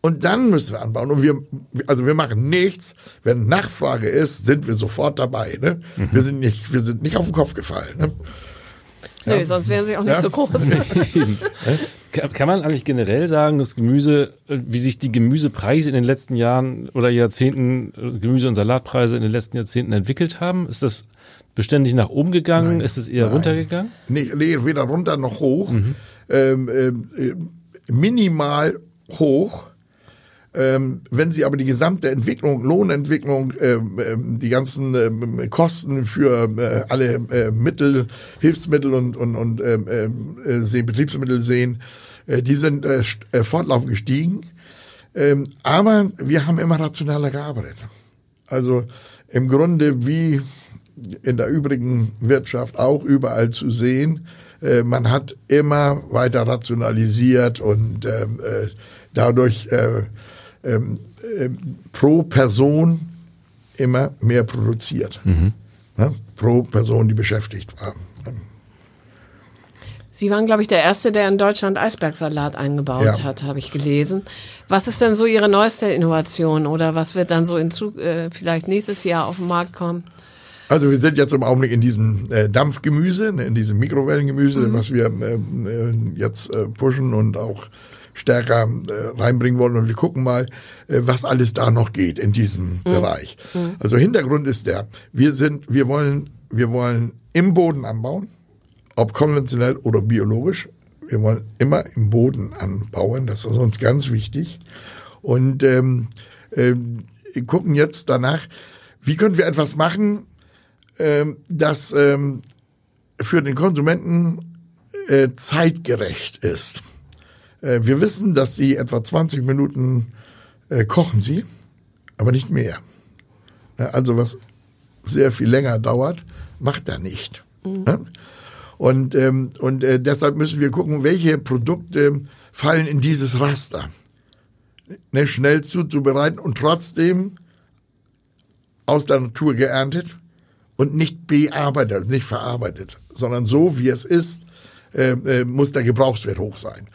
[0.00, 1.10] Und dann müssen wir anbauen.
[1.10, 1.34] Und wir,
[1.86, 2.94] also wir machen nichts.
[3.24, 5.58] Wenn Nachfrage ist, sind wir sofort dabei.
[5.60, 5.80] Ne?
[5.96, 6.08] Mhm.
[6.12, 7.98] Wir sind nicht, wir sind nicht auf den Kopf gefallen.
[7.98, 8.12] Ne?
[9.26, 10.20] Nee, sonst wären sie auch nicht ja.
[10.20, 10.50] so groß.
[12.32, 16.88] Kann man eigentlich generell sagen, dass Gemüse, wie sich die Gemüsepreise in den letzten Jahren
[16.90, 20.68] oder Jahrzehnten, Gemüse- und Salatpreise in den letzten Jahrzehnten entwickelt haben?
[20.68, 21.04] Ist das
[21.54, 22.78] beständig nach oben gegangen?
[22.78, 23.34] Nein, ist es eher nein.
[23.34, 23.92] runtergegangen?
[24.08, 25.70] Nee, nee, weder runter noch hoch.
[25.70, 25.94] Mhm.
[26.30, 26.68] Ähm,
[27.16, 27.34] äh,
[27.92, 28.80] minimal
[29.18, 29.68] hoch.
[30.58, 36.50] Ähm, wenn Sie aber die gesamte Entwicklung, Lohnentwicklung, ähm, ähm, die ganzen ähm, Kosten für
[36.58, 38.08] äh, alle äh, Mittel,
[38.40, 39.86] Hilfsmittel und, und, und ähm,
[40.44, 41.80] äh, sehen, Betriebsmittel sehen,
[42.26, 44.46] äh, die sind äh, äh, fortlaufend gestiegen.
[45.14, 47.76] Ähm, aber wir haben immer rationaler gearbeitet.
[48.48, 48.82] Also
[49.28, 50.40] im Grunde wie
[51.22, 54.26] in der übrigen Wirtschaft auch überall zu sehen.
[54.60, 58.66] Äh, man hat immer weiter rationalisiert und ähm, äh,
[59.14, 59.68] dadurch
[60.62, 60.98] äh, ähm,
[61.38, 61.48] äh,
[61.92, 63.00] pro Person
[63.76, 65.20] immer mehr produziert.
[65.24, 65.52] Mhm.
[65.96, 66.14] Ne?
[66.36, 67.94] Pro Person, die beschäftigt war.
[70.18, 73.22] Sie waren, glaube ich, der Erste, der in Deutschland Eisbergsalat eingebaut ja.
[73.22, 74.22] hat, habe ich gelesen.
[74.66, 78.28] Was ist denn so Ihre neueste Innovation oder was wird dann so in Zug, äh,
[78.32, 80.02] vielleicht nächstes Jahr auf den Markt kommen?
[80.68, 84.72] Also wir sind jetzt im Augenblick in diesem äh, Dampfgemüse, ne, in diesem Mikrowellengemüse, mhm.
[84.72, 87.66] was wir äh, äh, jetzt äh, pushen und auch
[88.18, 89.76] stärker äh, reinbringen wollen.
[89.76, 90.46] Und wir gucken mal,
[90.88, 92.80] äh, was alles da noch geht in diesem mhm.
[92.84, 93.36] Bereich.
[93.54, 93.76] Mhm.
[93.78, 98.28] Also Hintergrund ist der, wir sind, wir wollen, wir wollen im Boden anbauen
[98.98, 100.68] ob konventionell oder biologisch.
[101.06, 104.58] Wir wollen immer im Boden anbauen, das ist uns ganz wichtig.
[105.22, 106.08] Und ähm,
[106.50, 106.74] äh,
[107.46, 108.40] gucken jetzt danach,
[109.00, 110.26] wie können wir etwas machen,
[110.98, 112.42] ähm, das ähm,
[113.20, 114.58] für den Konsumenten
[115.06, 116.82] äh, zeitgerecht ist.
[117.60, 120.12] Äh, wir wissen, dass sie etwa 20 Minuten
[120.68, 121.44] äh, kochen sie,
[122.16, 122.78] aber nicht mehr.
[123.76, 124.38] Also was
[125.04, 126.18] sehr viel länger dauert,
[126.58, 127.44] macht er nicht.
[127.64, 128.06] Mhm.
[128.76, 132.20] Und, ähm, und äh, deshalb müssen wir gucken, welche Produkte
[132.52, 133.88] fallen in dieses Raster.
[135.12, 137.36] Ne, schnell zuzubereiten und trotzdem
[138.86, 140.16] aus der Natur geerntet
[140.76, 144.44] und nicht bearbeitet, nicht verarbeitet, sondern so wie es ist,
[144.94, 146.88] äh, äh, muss der Gebrauchswert hoch sein.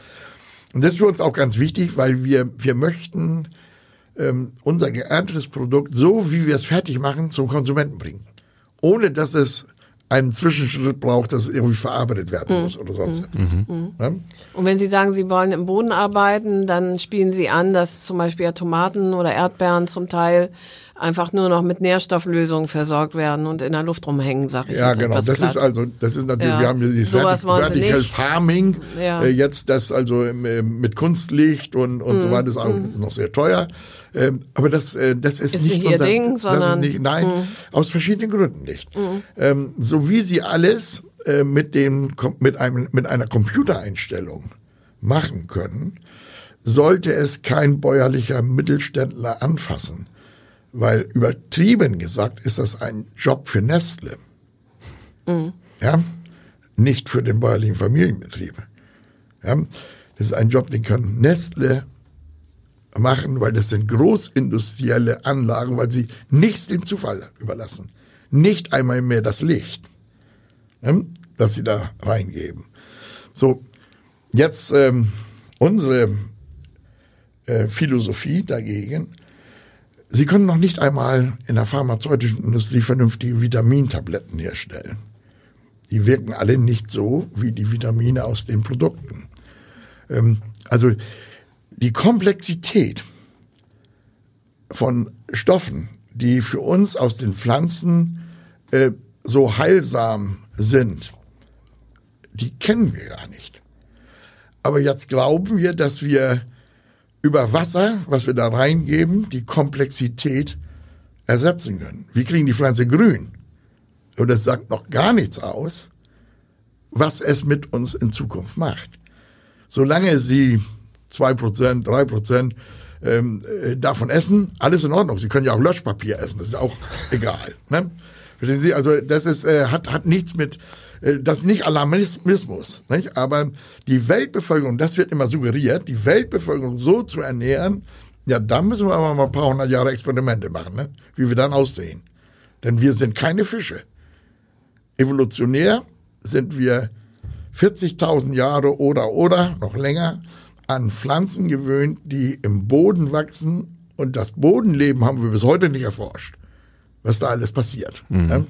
[0.74, 3.48] Und das ist für uns auch ganz wichtig, weil wir, wir möchten
[4.18, 8.22] ähm, unser geerntetes Produkt so, wie wir es fertig machen, zum Konsumenten bringen.
[8.82, 9.68] Ohne dass es
[10.10, 12.64] einen Zwischenschritt braucht, dass irgendwie verarbeitet werden mhm.
[12.64, 13.42] muss oder sonst mhm.
[13.42, 13.56] etwas.
[13.56, 13.92] Mhm.
[14.00, 14.08] Ja?
[14.54, 18.18] Und wenn Sie sagen, Sie wollen im Boden arbeiten, dann spielen Sie an, dass zum
[18.18, 20.52] Beispiel ja Tomaten oder Erdbeeren zum Teil
[20.96, 24.78] einfach nur noch mit Nährstofflösungen versorgt werden und in der Luft rumhängen, sag ich.
[24.78, 25.16] Ja, genau.
[25.16, 25.40] Das platt.
[25.40, 26.60] ist also, das ist natürlich, ja.
[26.60, 29.24] wir haben hier dieses Vertical Farming, ja.
[29.24, 33.00] äh, jetzt das also äh, mit Kunstlicht und, und mm, so weiter, ist auch mm.
[33.00, 33.68] noch sehr teuer.
[34.14, 37.26] Ähm, aber das, äh, das ist, ist nicht unser Ding, sondern das ist nicht, nein,
[37.26, 37.76] mm.
[37.76, 38.96] aus verschiedenen Gründen nicht.
[38.96, 39.24] Mm.
[39.38, 44.52] Ähm, so wie sie alles äh, mit dem, mit einem, mit einer Computereinstellung
[45.02, 46.00] machen können,
[46.64, 50.08] sollte es kein bäuerlicher Mittelständler anfassen.
[50.74, 54.18] Weil übertrieben gesagt ist das ein Job für Nestle.
[55.28, 55.54] Mhm.
[55.80, 56.04] Ja,
[56.76, 58.56] nicht für den bäuerlichen Familienbetrieb.
[59.44, 59.56] Ja,
[60.18, 61.86] das ist ein Job, den kann Nestle
[62.98, 67.92] machen, weil das sind großindustrielle Anlagen, weil sie nichts dem Zufall überlassen.
[68.32, 69.88] Nicht einmal mehr das Licht,
[70.82, 71.00] ja,
[71.38, 72.66] das sie da reingeben.
[73.36, 73.64] So,
[74.34, 75.12] jetzt ähm,
[75.60, 76.10] unsere
[77.46, 79.16] äh, Philosophie dagegen.
[80.16, 85.00] Sie können noch nicht einmal in der pharmazeutischen Industrie vernünftige Vitamintabletten herstellen.
[85.90, 89.28] Die wirken alle nicht so wie die Vitamine aus den Produkten.
[90.12, 90.38] Ähm,
[90.70, 90.92] also
[91.72, 93.04] die Komplexität
[94.72, 98.22] von Stoffen, die für uns aus den Pflanzen
[98.70, 98.92] äh,
[99.24, 101.12] so heilsam sind,
[102.34, 103.64] die kennen wir gar nicht.
[104.62, 106.44] Aber jetzt glauben wir, dass wir
[107.24, 110.58] über Wasser, was wir da reingeben, die Komplexität
[111.26, 112.06] ersetzen können.
[112.14, 113.32] Wie kriegen die Pflanze grün?
[114.18, 115.90] Und das sagt noch gar nichts aus,
[116.92, 119.00] was es mit uns in Zukunft macht.
[119.70, 120.62] Solange sie
[121.10, 122.56] zwei Prozent, drei Prozent
[123.02, 125.18] ähm, äh, davon essen, alles in Ordnung.
[125.18, 126.76] Sie können ja auch Löschpapier essen, das ist auch
[127.12, 127.56] egal.
[127.70, 127.90] Ne?
[128.38, 128.74] Verstehen Sie?
[128.74, 130.58] Also das ist, äh, hat, hat nichts mit,
[131.04, 133.18] das ist nicht Alarmismus, nicht?
[133.18, 133.52] aber
[133.88, 137.84] die Weltbevölkerung, das wird immer suggeriert, die Weltbevölkerung so zu ernähren,
[138.26, 140.90] ja, da müssen wir aber mal ein paar hundert Jahre Experimente machen, ne?
[141.16, 142.02] wie wir dann aussehen.
[142.64, 143.84] Denn wir sind keine Fische.
[144.96, 145.84] Evolutionär
[146.22, 146.90] sind wir
[147.58, 150.22] 40.000 Jahre oder oder noch länger
[150.68, 155.84] an Pflanzen gewöhnt, die im Boden wachsen und das Bodenleben haben wir bis heute nicht
[155.84, 156.36] erforscht,
[157.04, 158.06] was da alles passiert.
[158.08, 158.48] Mhm.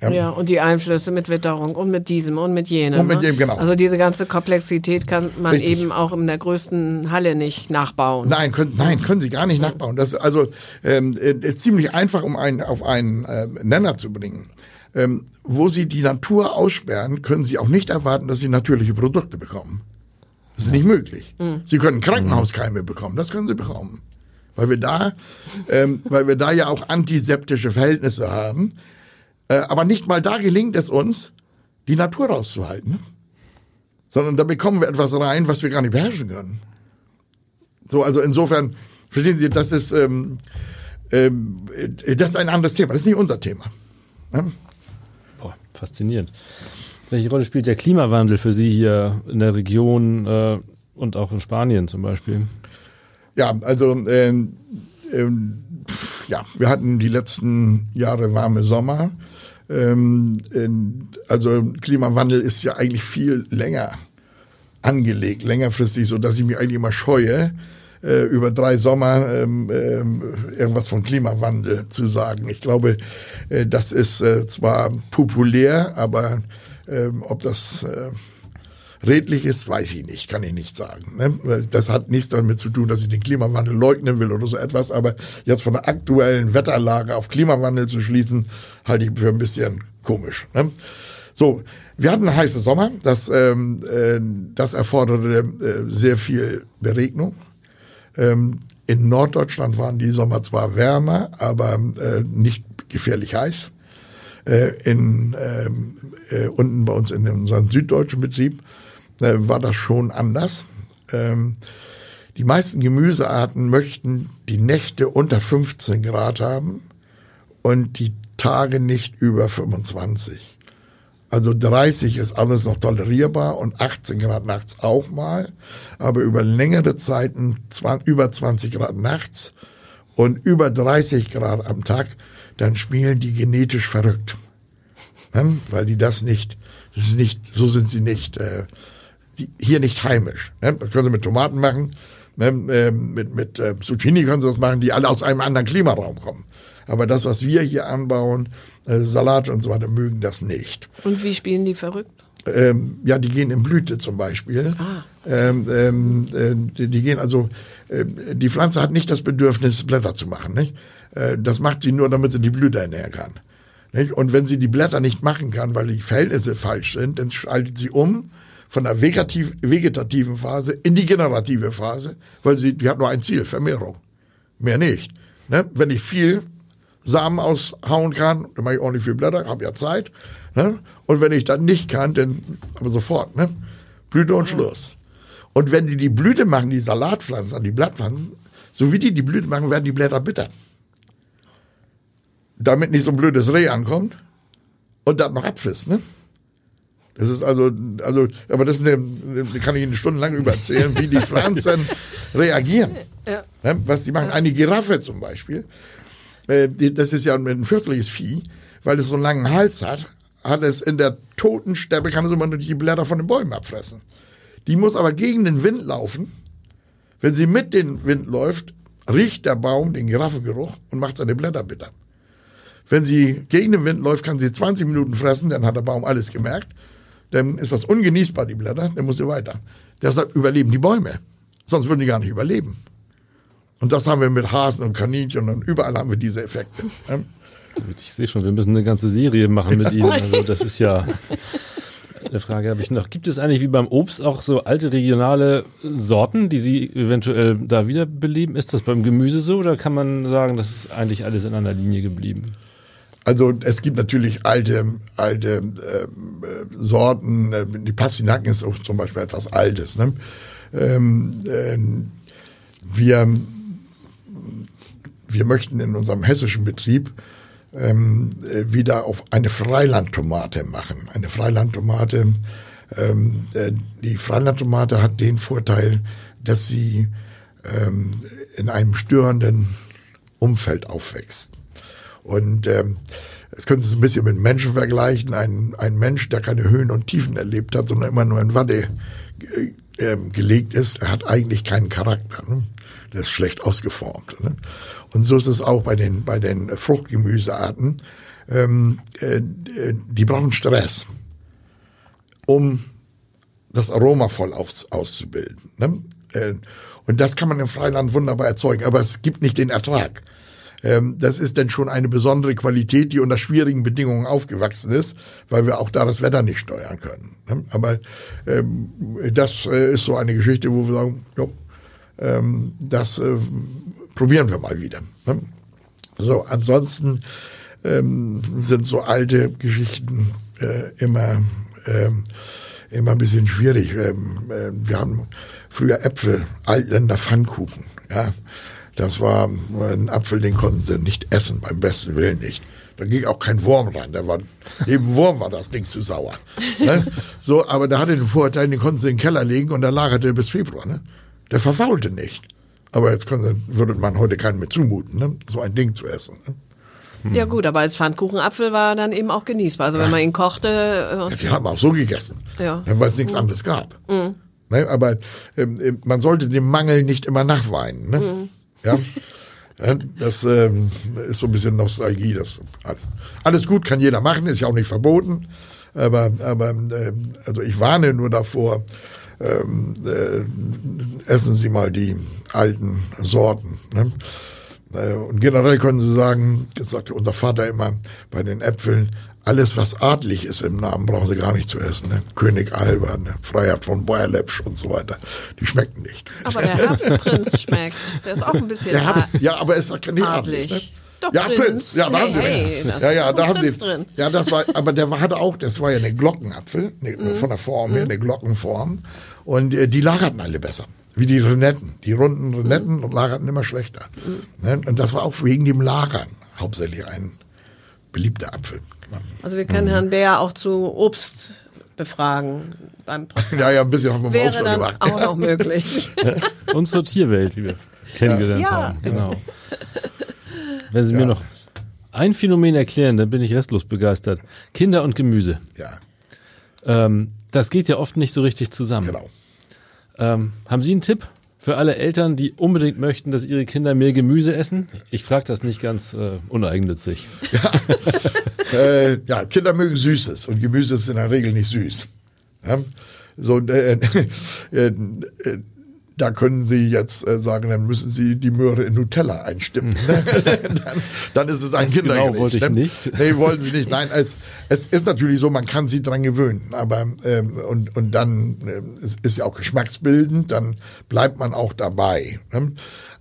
[0.00, 0.08] Ja?
[0.08, 0.14] Ja.
[0.14, 0.30] ja.
[0.30, 3.00] und die Einflüsse mit Witterung und mit diesem und mit jenem.
[3.00, 3.28] Und mit ne?
[3.28, 3.56] dem, genau.
[3.56, 5.70] Also diese ganze Komplexität kann man Richtig.
[5.70, 8.28] eben auch in der größten Halle nicht nachbauen.
[8.28, 9.68] Nein, können, nein, können sie gar nicht ja.
[9.68, 9.96] nachbauen.
[9.96, 10.48] Das also
[10.84, 14.50] ähm, ist ziemlich einfach, um einen auf einen äh, Nenner zu bringen.
[14.94, 19.36] Ähm, wo sie die Natur aussperren, können sie auch nicht erwarten, dass sie natürliche Produkte
[19.36, 19.82] bekommen.
[20.56, 21.34] Das ist nicht möglich.
[21.38, 21.60] Mhm.
[21.64, 24.00] Sie können Krankenhauskeime bekommen, das können sie bekommen.
[24.56, 25.12] Weil wir da,
[25.68, 28.70] ähm, weil wir da ja auch antiseptische Verhältnisse haben.
[29.48, 31.32] Äh, aber nicht mal da gelingt es uns,
[31.88, 32.92] die Natur rauszuhalten.
[32.92, 32.98] Ne?
[34.08, 36.60] Sondern da bekommen wir etwas rein, was wir gar nicht beherrschen können.
[37.90, 38.76] So, also insofern,
[39.08, 40.38] verstehen Sie, das ist, ähm,
[41.10, 43.64] ähm, äh, das ist ein anderes Thema, das ist nicht unser Thema.
[44.32, 44.52] Ne?
[45.38, 46.30] Boah, faszinierend.
[47.10, 50.58] Welche Rolle spielt der Klimawandel für Sie hier in der Region äh,
[50.94, 52.46] und auch in Spanien zum Beispiel?
[53.34, 54.56] Ja, also ähm,
[55.12, 55.64] ähm,
[56.26, 59.10] ja, wir hatten die letzten Jahre warme Sommer.
[59.70, 60.38] Ähm,
[61.28, 63.92] also Klimawandel ist ja eigentlich viel länger
[64.82, 67.52] angelegt, längerfristig, so dass ich mich eigentlich immer scheue,
[68.02, 70.22] äh, über drei Sommer ähm, ähm,
[70.56, 72.48] irgendwas von Klimawandel zu sagen.
[72.48, 72.96] Ich glaube,
[73.48, 76.42] äh, das ist äh, zwar populär, aber
[76.86, 78.10] ähm, ob das äh,
[79.06, 81.16] redlich ist, weiß ich nicht, kann ich nicht sagen.
[81.16, 81.66] Ne?
[81.70, 84.90] Das hat nichts damit zu tun, dass ich den Klimawandel leugnen will oder so etwas,
[84.90, 88.46] aber jetzt von der aktuellen Wetterlage auf Klimawandel zu schließen,
[88.84, 90.46] halte ich für ein bisschen komisch.
[90.54, 90.70] Ne?
[91.34, 91.62] So,
[91.96, 94.20] wir hatten einen heißen Sommer, das, ähm, äh,
[94.54, 97.34] das erforderte äh, sehr viel Beregnung.
[98.16, 103.70] Ähm, in Norddeutschland waren die Sommer zwar wärmer, aber äh, nicht gefährlich heiß.
[104.46, 105.96] Äh, in, ähm,
[106.30, 108.62] äh, unten bei uns in unserem süddeutschen Betrieb
[109.20, 110.64] äh, war das schon anders.
[111.12, 111.56] Ähm,
[112.36, 116.82] die meisten Gemüsearten möchten die Nächte unter 15 Grad haben
[117.62, 120.58] und die Tage nicht über 25.
[121.30, 125.52] Also 30 ist alles noch tolerierbar und 18 Grad nachts auch mal,
[125.98, 127.56] aber über längere Zeiten
[128.04, 129.52] über 20 Grad nachts
[130.16, 132.16] und über 30 Grad am Tag,
[132.56, 134.36] dann spielen die genetisch verrückt.
[135.34, 135.58] Ne?
[135.70, 136.56] Weil die das nicht,
[136.94, 138.64] das ist nicht, so sind sie nicht, äh,
[139.58, 140.52] hier nicht heimisch.
[140.60, 140.74] Ne?
[140.74, 141.92] Das können sie mit Tomaten machen,
[142.36, 142.46] ne?
[142.46, 146.20] äh, mit, mit äh, Zucchini können sie das machen, die alle aus einem anderen Klimaraum
[146.20, 146.44] kommen.
[146.86, 148.48] Aber das, was wir hier anbauen,
[148.86, 150.88] äh, Salat und so weiter, mögen das nicht.
[151.04, 152.10] Und wie spielen die verrückt?
[152.46, 154.74] Ähm, ja, die gehen in Blüte zum Beispiel.
[154.78, 155.04] Ah.
[155.26, 157.48] Ähm, ähm, äh, die, die, gehen also,
[157.88, 160.54] äh, die Pflanze hat nicht das Bedürfnis, Blätter zu machen.
[160.54, 160.74] Nicht?
[161.14, 163.32] Äh, das macht sie nur, damit sie die Blüte ernähren kann.
[163.92, 164.12] Nicht?
[164.12, 167.76] Und wenn sie die Blätter nicht machen kann, weil die Verhältnisse falsch sind, dann schaltet
[167.76, 168.30] sie um
[168.68, 173.22] von der vegetativ, vegetativen Phase in die generative Phase, weil sie, die hat nur ein
[173.22, 173.96] Ziel, Vermehrung.
[174.58, 175.12] Mehr nicht.
[175.48, 175.68] Ne?
[175.72, 176.42] Wenn ich viel
[177.04, 180.12] Samen aushauen kann, dann mache ich ordentlich viel Blätter, habe ja Zeit.
[180.54, 180.78] Ne?
[181.06, 182.42] Und wenn ich dann nicht kann, dann
[182.74, 183.48] aber sofort, ne?
[184.10, 184.96] Blüte und Schluss.
[185.52, 188.32] Und wenn die die Blüte machen, die Salatpflanzen, die Blattpflanzen,
[188.72, 190.48] so wie die die Blüte machen, werden die Blätter bitter.
[192.58, 194.16] Damit nicht so ein blödes Reh ankommt
[195.04, 196.00] und das noch abfrisst, ne?
[197.18, 198.96] Das ist also, also, aber das ist eine,
[199.60, 201.86] kann ich Ihnen stundenlang übererzählen, wie die Pflanzen
[202.32, 202.92] reagieren.
[203.26, 203.42] Ja.
[203.64, 203.80] Ne?
[203.86, 204.30] Was die machen.
[204.30, 205.64] Eine Giraffe zum Beispiel,
[206.46, 208.44] äh, das ist ja ein fürchterliches Vieh,
[208.84, 210.06] weil es so einen langen Hals hat,
[210.44, 213.52] hat es in der toten Steppe, kann es immer nur die Blätter von den Bäumen
[213.52, 214.00] abfressen.
[214.68, 216.30] Die muss aber gegen den Wind laufen.
[217.20, 218.74] Wenn sie mit dem Wind läuft,
[219.12, 221.88] riecht der Baum den Giraffengeruch und macht seine Blätter bitter.
[222.88, 226.04] Wenn sie gegen den Wind läuft, kann sie 20 Minuten fressen, dann hat der Baum
[226.04, 226.68] alles gemerkt.
[227.30, 229.54] Dann ist das ungenießbar, die Blätter, dann muss sie weiter.
[230.00, 231.18] Deshalb überleben die Bäume.
[231.66, 232.76] Sonst würden die gar nicht überleben.
[233.80, 236.84] Und das haben wir mit Hasen und Kaninchen und überall haben wir diese Effekte.
[238.00, 240.10] Ich sehe schon, wir müssen eine ganze Serie machen mit Ihnen.
[240.10, 241.06] Also das ist ja
[242.30, 243.10] eine Frage habe ich noch.
[243.10, 247.86] Gibt es eigentlich wie beim Obst auch so alte regionale Sorten, die Sie eventuell da
[247.86, 248.56] wiederbeleben?
[248.56, 251.72] Ist das beim Gemüse so oder kann man sagen, das ist eigentlich alles in einer
[251.72, 252.52] Linie geblieben?
[253.28, 256.06] Also es gibt natürlich alte, alte äh,
[256.74, 257.84] Sorten.
[257.84, 259.98] Die Pastinaken ist auch zum Beispiel etwas Altes.
[259.98, 260.14] Ne?
[260.72, 261.76] Ähm, äh,
[262.96, 263.28] wir
[265.28, 267.12] wir möchten in unserem hessischen Betrieb
[267.74, 271.10] ähm, äh, wieder auf eine Freilandtomate machen.
[271.12, 272.32] Eine Freilandtomate,
[272.96, 273.72] ähm, äh,
[274.02, 276.00] die Freilandtomate hat den Vorteil,
[276.42, 277.08] dass sie
[277.62, 278.22] ähm,
[278.56, 279.68] in einem störenden
[280.38, 281.57] Umfeld aufwächst.
[282.28, 282.98] Und ähm,
[283.50, 285.32] das können Sie es ein bisschen mit Menschen vergleichen.
[285.32, 288.88] Ein, ein Mensch, der keine Höhen und Tiefen erlebt hat, sondern immer nur in Watte
[289.96, 292.44] äh, gelegt ist, hat eigentlich keinen Charakter.
[292.46, 292.62] Ne?
[293.14, 294.38] Der ist schlecht ausgeformt.
[294.44, 294.56] Ne?
[295.14, 298.02] Und so ist es auch bei den, bei den Fruchtgemüsearten.
[298.50, 301.06] Ähm, äh, die brauchen Stress,
[302.46, 302.84] um
[303.70, 305.70] das Aroma voll aus, auszubilden.
[305.78, 306.02] Ne?
[306.34, 306.54] Äh,
[307.06, 310.22] und das kann man im Freiland wunderbar erzeugen, aber es gibt nicht den Ertrag.
[310.82, 315.16] Ähm, das ist denn schon eine besondere Qualität, die unter schwierigen Bedingungen aufgewachsen ist,
[315.48, 317.36] weil wir auch da das Wetter nicht steuern können.
[317.48, 317.64] Ne?
[317.70, 317.98] Aber
[318.46, 318.90] ähm,
[319.32, 321.52] das äh, ist so eine Geschichte, wo wir sagen, jo,
[322.18, 323.36] ähm, das äh,
[324.14, 325.00] probieren wir mal wieder.
[325.26, 325.40] Ne?
[326.18, 327.22] So, ansonsten
[327.80, 331.40] sind so alte Geschichten äh, immer,
[332.90, 333.94] immer ein bisschen schwierig.
[333.94, 335.28] Wir haben
[335.70, 337.84] früher Äpfel, Altländer Pfannkuchen.
[338.10, 338.32] Ja,
[338.98, 342.64] Das war ein Apfel, den konnten sie nicht essen, beim besten Willen nicht.
[342.96, 344.10] Da ging auch kein Wurm rein.
[344.10, 344.38] Der war,
[344.86, 346.32] neben Wurm war das Ding zu sauer.
[346.80, 347.06] Ne?
[347.40, 349.92] So, aber der hatte den Vorteil, den konnten sie in den Keller legen und der
[349.92, 350.84] lagerte bis Februar.
[350.84, 351.00] Ne?
[351.52, 352.42] Der verfaulte nicht.
[352.90, 355.36] Aber jetzt konnte, würde man heute keinen mehr zumuten, ne?
[355.48, 356.36] so ein Ding zu essen.
[357.22, 357.36] Ne?
[357.36, 359.86] Ja gut, aber als Pfannkuchenapfel war er dann eben auch genießbar.
[359.86, 360.66] Also wenn man ihn kochte.
[360.68, 362.82] Äh, Ja, wir haben auch so gegessen, Ja.
[362.84, 363.96] weil es nichts anderes gab.
[364.70, 365.18] Ne, aber
[365.56, 368.10] ähm, man sollte dem Mangel nicht immer nachweinen.
[368.10, 368.16] Ne?
[368.18, 368.32] Ja?
[368.84, 368.98] Ja,
[370.18, 370.90] das ähm,
[371.28, 372.34] ist so ein bisschen Nostalgie.
[372.34, 373.02] Das, alles,
[373.44, 375.46] alles gut, kann jeder machen, ist ja auch nicht verboten.
[375.94, 378.84] Aber, aber ähm, also ich warne nur davor,
[379.40, 382.16] ähm, äh, essen Sie mal die
[382.52, 383.78] alten Sorten.
[383.94, 384.12] Ne?
[384.94, 387.92] Äh, Und generell können Sie sagen, das sagte unser Vater immer
[388.30, 389.10] bei den Äpfeln,
[389.48, 392.08] alles was adlig ist im Namen, brauchen Sie gar nicht zu essen.
[392.10, 392.22] Ne?
[392.34, 393.34] König Alba, ne?
[393.42, 395.18] Freiheit von Beuerlepsch und so weiter.
[395.58, 396.30] Die schmecken nicht.
[396.44, 397.96] aber der Herbstprinz schmeckt.
[398.24, 400.22] Der ist auch ein bisschen Der Herbst, ja, aber ist nicht adlig.
[400.22, 400.70] adlig.
[400.70, 400.80] Ne?
[401.20, 401.58] Doch, ja, Prinz.
[401.64, 401.94] Prinz.
[401.96, 403.80] Ja, da Hey, haben Sie hey, ja, ja, da haben Prinz Sie.
[403.80, 404.06] drin.
[404.16, 407.34] Ja, das war, aber der hatte auch, das war ja eine Glockenapfel, eine, Mhm.
[407.34, 409.00] von der Form her, eine Glockenform.
[409.44, 410.84] Und äh, die lagerten alle besser.
[411.16, 411.94] Wie die Renetten.
[412.04, 413.10] Die runden Renetten Mhm.
[413.10, 414.02] lagerten immer schlechter.
[414.62, 414.80] Ne?
[414.86, 417.32] Und das war auch wegen dem Lagern hauptsächlich ein
[418.12, 418.80] beliebter Apfel.
[419.42, 421.54] Also wir können Herrn Bär auch zu Obst
[421.96, 422.62] befragen
[423.06, 423.52] beim Podcast.
[423.58, 424.96] Ja, ja, ein bisschen haben wir Wäre schon dann gemacht.
[425.00, 426.10] auch noch möglich.
[426.74, 427.74] Und zur Tierwelt, wie wir
[428.16, 428.70] kennengelernt Ja.
[428.88, 428.98] haben.
[429.02, 429.34] Genau.
[430.92, 431.42] Wenn Sie mir noch
[432.12, 434.40] ein Phänomen erklären, dann bin ich restlos begeistert.
[434.74, 435.58] Kinder und Gemüse.
[435.76, 435.98] Ja,
[436.84, 439.06] Ähm, das geht ja oft nicht so richtig zusammen.
[439.08, 439.26] genau.
[440.18, 441.26] Ähm, haben Sie einen Tipp
[441.68, 444.88] für alle Eltern, die unbedingt möchten, dass ihre Kinder mehr Gemüse essen?
[445.10, 447.28] Ich frage das nicht ganz äh, uneigennützig.
[448.72, 452.08] äh, ja, Kinder mögen Süßes und Gemüse ist in der Regel nicht süß.
[452.66, 452.78] Ja?
[453.36, 453.98] So, äh,
[454.72, 454.92] äh, äh,
[456.18, 459.96] da können Sie jetzt äh, sagen, dann müssen Sie die Möhre in Nutella einstimmen.
[460.64, 461.02] dann,
[461.34, 462.32] dann ist es ein Das Kindergericht.
[462.32, 462.70] genau wollte ich ne?
[462.70, 463.12] nicht.
[463.18, 463.88] Nee, wollen Sie nicht.
[463.88, 464.36] Nein, es,
[464.68, 466.70] es ist natürlich so, man kann sie dran gewöhnen.
[466.72, 470.76] Aber ähm, und, und dann ähm, es ist ja auch geschmacksbildend, dann
[471.08, 472.40] bleibt man auch dabei.
[472.52, 472.72] Ne?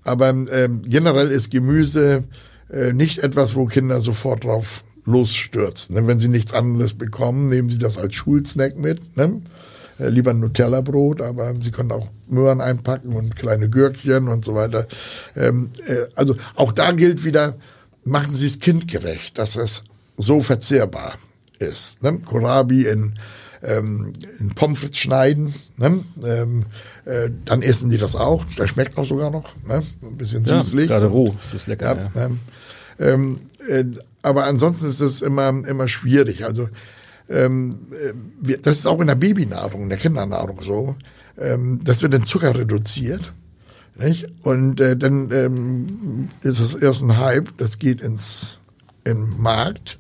[0.04, 2.24] Aber ähm, generell ist Gemüse
[2.72, 5.96] äh, nicht etwas, wo Kinder sofort drauf losstürzen.
[5.96, 6.08] Ne?
[6.08, 9.18] Wenn sie nichts anderes bekommen, nehmen sie das als Schulsnack mit.
[9.18, 9.42] Ne?
[10.00, 14.88] Äh, lieber Nutella-Brot, aber sie können auch Möhren einpacken und kleine Gürkchen und so weiter.
[15.36, 17.56] Ähm, äh, also auch da gilt wieder,
[18.04, 19.84] machen Sie es kindgerecht, dass es
[20.18, 21.16] so verzehrbar
[21.60, 22.02] ist.
[22.04, 22.20] Ne?
[22.20, 23.14] Kohlrabi in,
[23.64, 26.04] ähm, in Pommes frites schneiden, ne?
[26.24, 26.66] ähm,
[27.06, 28.46] äh, dann essen die das auch.
[28.58, 29.82] Das schmeckt auch sogar noch, ne?
[30.04, 30.88] ein bisschen Ja, süßlich.
[30.90, 31.96] gerade roh ist das lecker.
[31.96, 32.26] Ja, Ja.
[32.26, 32.40] ähm,
[33.00, 33.84] ähm, äh,
[34.24, 36.46] aber ansonsten ist es immer, immer schwierig.
[36.46, 36.70] Also
[37.30, 40.96] ähm, äh, wir, das ist auch in der Babynahrung, in der Kindernahrung so.
[41.38, 43.34] Ähm, das wird den Zucker reduziert.
[43.96, 44.28] Nicht?
[44.44, 48.60] Und äh, dann ähm, ist es erst ein Hype, das geht ins
[49.04, 49.98] im Markt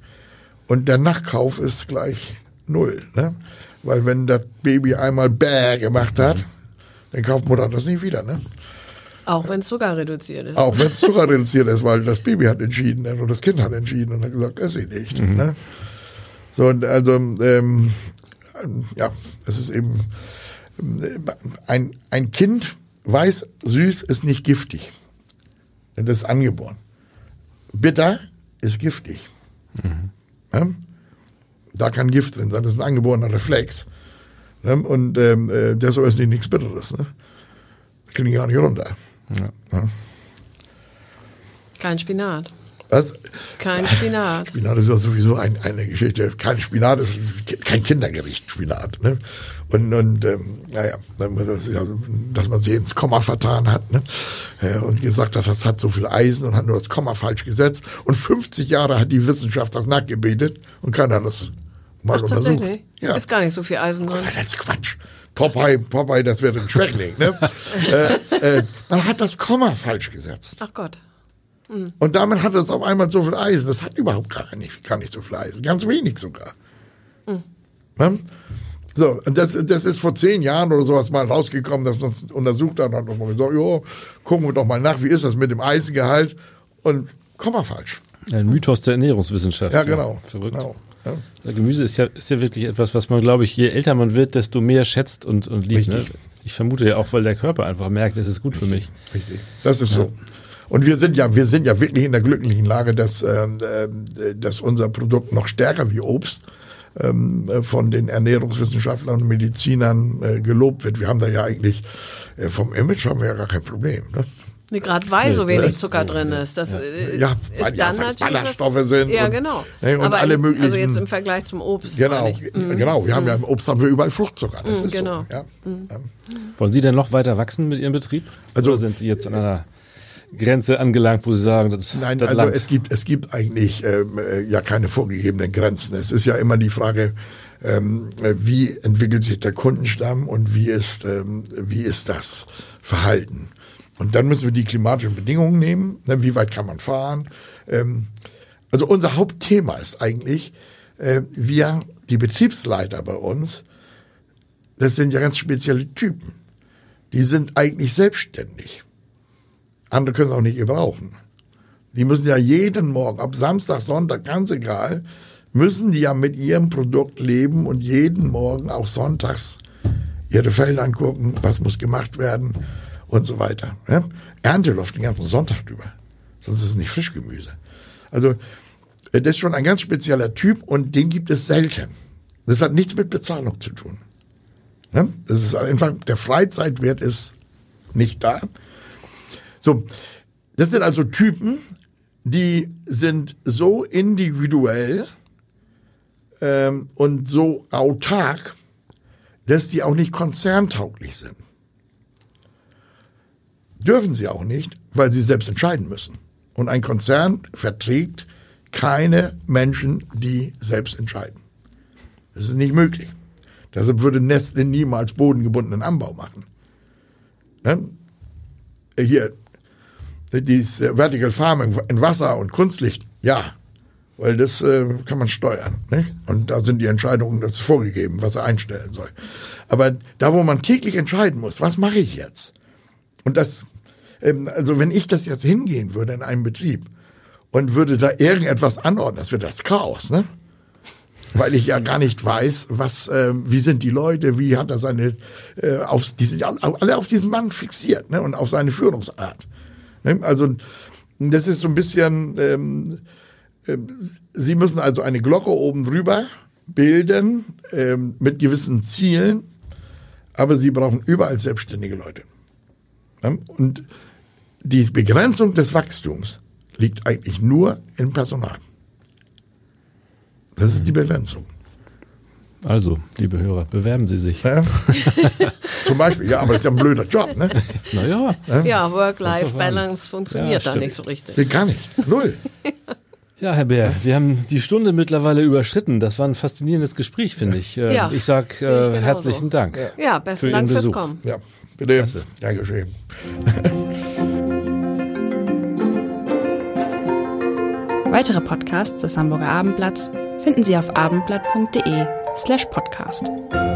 [0.67, 2.36] und der Nachkauf ist gleich
[2.67, 3.03] null.
[3.15, 3.36] Ne?
[3.84, 6.43] Weil wenn das Baby einmal Bäh gemacht hat,
[7.11, 8.23] dann kauft Mutter das nicht wieder.
[8.23, 8.39] Ne?
[9.25, 10.57] Auch wenn Zucker reduziert ist.
[10.57, 13.73] Auch wenn es Zucker reduziert ist, weil das Baby hat entschieden, also das Kind hat
[13.73, 15.19] entschieden und hat gesagt, esse ich nicht.
[15.19, 15.55] Ne?
[16.58, 17.91] So, und also, ähm,
[18.95, 19.12] ja,
[19.45, 20.01] es ist eben,
[21.68, 24.91] ein, ein Kind weiß, süß ist nicht giftig.
[25.95, 26.78] Denn das ist angeboren.
[27.74, 28.20] Bitter
[28.62, 29.30] ist giftig.
[30.51, 30.68] Ja?
[31.76, 33.86] Da kann Gift drin sein, das ist ein angeborener Reflex.
[34.64, 34.74] Ja?
[34.74, 36.97] Und ähm, äh, deshalb ist nicht nichts Bitteres.
[36.97, 37.05] Ne?
[38.08, 38.95] Kriegen die gar nicht runter.
[41.78, 42.51] Kein Spinat.
[42.89, 43.13] Was?
[43.57, 44.49] Kein Spinat.
[44.49, 46.29] Spinat ist ja sowieso ein, eine Geschichte.
[46.38, 47.19] Kein Spinat ist
[47.63, 49.01] kein Kindergericht, Spinat.
[49.01, 49.17] Ne?
[49.69, 51.81] Und, und ähm, naja, das ja,
[52.33, 54.01] dass man sich ins Komma vertan hat ne?
[54.61, 57.43] Äh, und gesagt hat, das hat so viel Eisen und hat nur das Komma falsch
[57.43, 57.83] gesetzt.
[58.05, 61.51] Und 50 Jahre hat die Wissenschaft das nachgebetet und keiner hat das
[62.01, 62.59] mal Ach, untersucht.
[62.59, 62.83] tatsächlich?
[63.01, 63.15] Ja.
[63.15, 64.23] Ist gar nicht so viel Eisen drin.
[64.35, 64.95] Das ist Quatsch.
[65.35, 67.15] Popeye, Popeye, das wird ein Schreckling.
[67.17, 67.38] Ne?
[67.91, 70.57] äh, äh, man hat das Komma falsch gesetzt.
[70.61, 70.99] Ach Gott.
[71.99, 73.68] Und damit hat es auf einmal so viel Eisen.
[73.68, 75.61] Das hat überhaupt gar nicht, gar nicht so viel Eisen.
[75.61, 76.53] Ganz wenig sogar.
[77.26, 78.20] Ne?
[78.95, 82.24] So, und das, das ist vor zehn Jahren oder sowas mal rausgekommen, dass man es
[82.32, 82.93] untersucht hat.
[82.93, 83.84] Und hat man gesagt, jo,
[84.24, 86.36] gucken wir doch mal nach, wie ist das mit dem Eisengehalt?
[86.84, 88.01] Und komm mal falsch.
[88.32, 89.74] Ein Mythos der Ernährungswissenschaft.
[89.74, 90.20] Ja, genau.
[90.26, 90.55] Verrückt.
[90.55, 90.76] Genau.
[91.05, 91.13] Ja.
[91.43, 94.15] Ja, Gemüse ist ja, ist ja wirklich etwas, was man, glaube ich, je älter man
[94.15, 95.88] wird, desto mehr schätzt und, und liebt.
[95.89, 96.05] Ne?
[96.43, 98.89] Ich vermute ja auch, weil der Körper einfach merkt, es ist gut für mich.
[99.13, 99.39] Richtig.
[99.63, 100.11] Das ist so.
[100.70, 104.36] Und wir sind ja, wir sind ja wirklich in der glücklichen Lage, dass, ähm, äh,
[104.36, 106.43] dass unser Produkt noch stärker wie Obst
[106.99, 110.99] ähm, äh, von den Ernährungswissenschaftlern und Medizinern äh, gelobt wird.
[110.99, 111.84] Wir haben da ja eigentlich
[112.38, 114.03] äh, vom Image haben wir ja gar kein Problem.
[114.13, 114.24] Ne?
[114.70, 116.57] Nee, gerade weil so wenig Zucker drin ist.
[116.57, 116.82] Das Ja, ist
[117.18, 119.63] ja dann natürlich Ballaststoffe sind Ja, und- genau.
[119.82, 121.95] ne, und Aber alle in- möglichen- Also jetzt im Vergleich zum Obst.
[121.97, 122.34] Genau.
[122.53, 122.76] Mhm.
[122.76, 123.07] genau.
[123.07, 124.61] Wir haben ja im Obst haben wir überall Fruchtzucker.
[124.65, 125.22] Das ist genau.
[125.30, 125.34] so.
[125.34, 125.45] Ja.
[125.89, 125.99] Ja.
[126.57, 128.24] Wollen Sie denn noch weiter wachsen mit Ihrem Betrieb?
[128.55, 129.63] Also- Oder sind Sie jetzt an einer
[130.36, 132.55] Grenze angelangt, wo Sie sagen, das, Nein, das also langt?
[132.55, 135.95] es gibt, es gibt eigentlich ähm, äh, ja keine vorgegebenen Grenzen.
[135.95, 137.13] Es ist ja immer die Frage,
[137.63, 142.47] ähm, äh, wie entwickelt sich der Kundenstamm und wie ist, ähm, wie ist das
[142.82, 143.49] Verhalten.
[143.99, 145.99] Und dann müssen wir die klimatischen Bedingungen nehmen.
[146.05, 147.30] Ne, wie weit kann man fahren?
[147.67, 148.07] Ähm,
[148.71, 150.53] also unser Hauptthema ist eigentlich,
[150.97, 153.63] äh, wir, die Betriebsleiter bei uns,
[154.78, 156.34] das sind ja ganz spezielle Typen.
[157.13, 158.84] Die sind eigentlich selbstständig.
[159.89, 161.11] Andere können es auch nicht gebrauchen.
[161.93, 165.03] Die müssen ja jeden Morgen, ab Samstag, Sonntag, ganz egal,
[165.53, 169.57] müssen die ja mit ihrem Produkt leben und jeden Morgen auch sonntags
[170.29, 172.53] ihre Felder angucken, was muss gemacht werden
[173.07, 173.77] und so weiter.
[173.88, 174.03] Ja?
[174.43, 175.91] Ernte läuft den ganzen Sonntag drüber.
[176.41, 177.53] Sonst ist es nicht Frischgemüse.
[178.11, 178.35] Also,
[179.11, 181.91] äh, das ist schon ein ganz spezieller Typ und den gibt es selten.
[182.45, 183.97] Das hat nichts mit Bezahlung zu tun.
[184.93, 185.07] Ja?
[185.27, 187.35] Das ist einfach, der Freizeitwert ist
[187.93, 188.41] nicht da.
[189.68, 189.84] So,
[190.55, 191.57] das sind also Typen,
[192.24, 195.09] die sind so individuell
[196.39, 198.55] ähm, und so autark,
[199.45, 201.36] dass die auch nicht konzerntauglich sind.
[203.80, 206.18] Dürfen sie auch nicht, weil sie selbst entscheiden müssen.
[206.53, 208.26] Und ein Konzern verträgt
[208.72, 211.41] keine Menschen, die selbst entscheiden.
[212.34, 213.09] Das ist nicht möglich.
[213.76, 216.45] Deshalb würde Nestle niemals bodengebundenen Anbau machen.
[217.65, 217.89] Ne?
[218.97, 219.34] Hier,
[220.41, 223.43] dieses äh, Vertical Farming in Wasser und Kunstlicht, ja,
[224.17, 225.75] weil das äh, kann man steuern.
[225.91, 226.13] Nicht?
[226.25, 229.09] Und da sind die Entscheidungen, das vorgegeben, was er einstellen soll.
[229.69, 232.53] Aber da, wo man täglich entscheiden muss, was mache ich jetzt?
[233.23, 233.65] Und das,
[234.21, 236.85] ähm, also wenn ich das jetzt hingehen würde in einem Betrieb
[237.51, 240.25] und würde da irgendetwas anordnen, das wird das Chaos, ne?
[241.33, 244.77] Weil ich ja gar nicht weiß, was, äh, wie sind die Leute, wie hat er
[244.77, 245.17] seine,
[245.61, 248.21] äh, auf, die sind ja alle auf diesen Mann fixiert, ne?
[248.21, 249.45] Und auf seine Führungsart.
[250.04, 250.20] Ne?
[250.22, 250.56] Also
[251.20, 253.00] das ist so ein bisschen, ähm,
[253.66, 253.78] äh,
[254.34, 256.26] Sie müssen also eine Glocke oben drüber
[256.68, 259.43] bilden ähm, mit gewissen Zielen,
[260.34, 262.24] aber Sie brauchen überall selbstständige Leute.
[263.24, 263.36] Ja?
[263.48, 263.84] Und
[264.62, 266.39] die Begrenzung des Wachstums
[266.76, 268.58] liegt eigentlich nur im Personal.
[270.56, 271.45] Das ist die Begrenzung.
[272.66, 274.43] Also, liebe Hörer, bewerben Sie sich.
[274.43, 274.64] Ja?
[275.86, 277.49] Zum Beispiel, ja, aber das ist ja ein blöder Job, ne?
[277.93, 281.38] Naja, Ja, Work-Life-Balance funktioniert Ja, da nicht so richtig.
[281.38, 281.80] Nee, gar nicht.
[282.08, 282.34] Null.
[283.39, 285.99] ja, Herr Bär, wir haben die Stunde mittlerweile überschritten.
[285.99, 287.78] Das war ein faszinierendes Gespräch, finde ich.
[287.78, 289.78] Äh, Ja, ich sag sehe ich äh, herzlichen Dank.
[289.97, 290.93] Ja, besten Für Dank fürs Besuch.
[290.93, 291.22] Kommen.
[291.24, 291.38] Ja,
[291.78, 292.05] bitte.
[292.41, 292.88] Dankeschön.
[298.10, 300.12] Weitere Podcasts des Hamburger Abendblatts
[300.43, 303.66] finden Sie auf abendblatt.de slash podcast.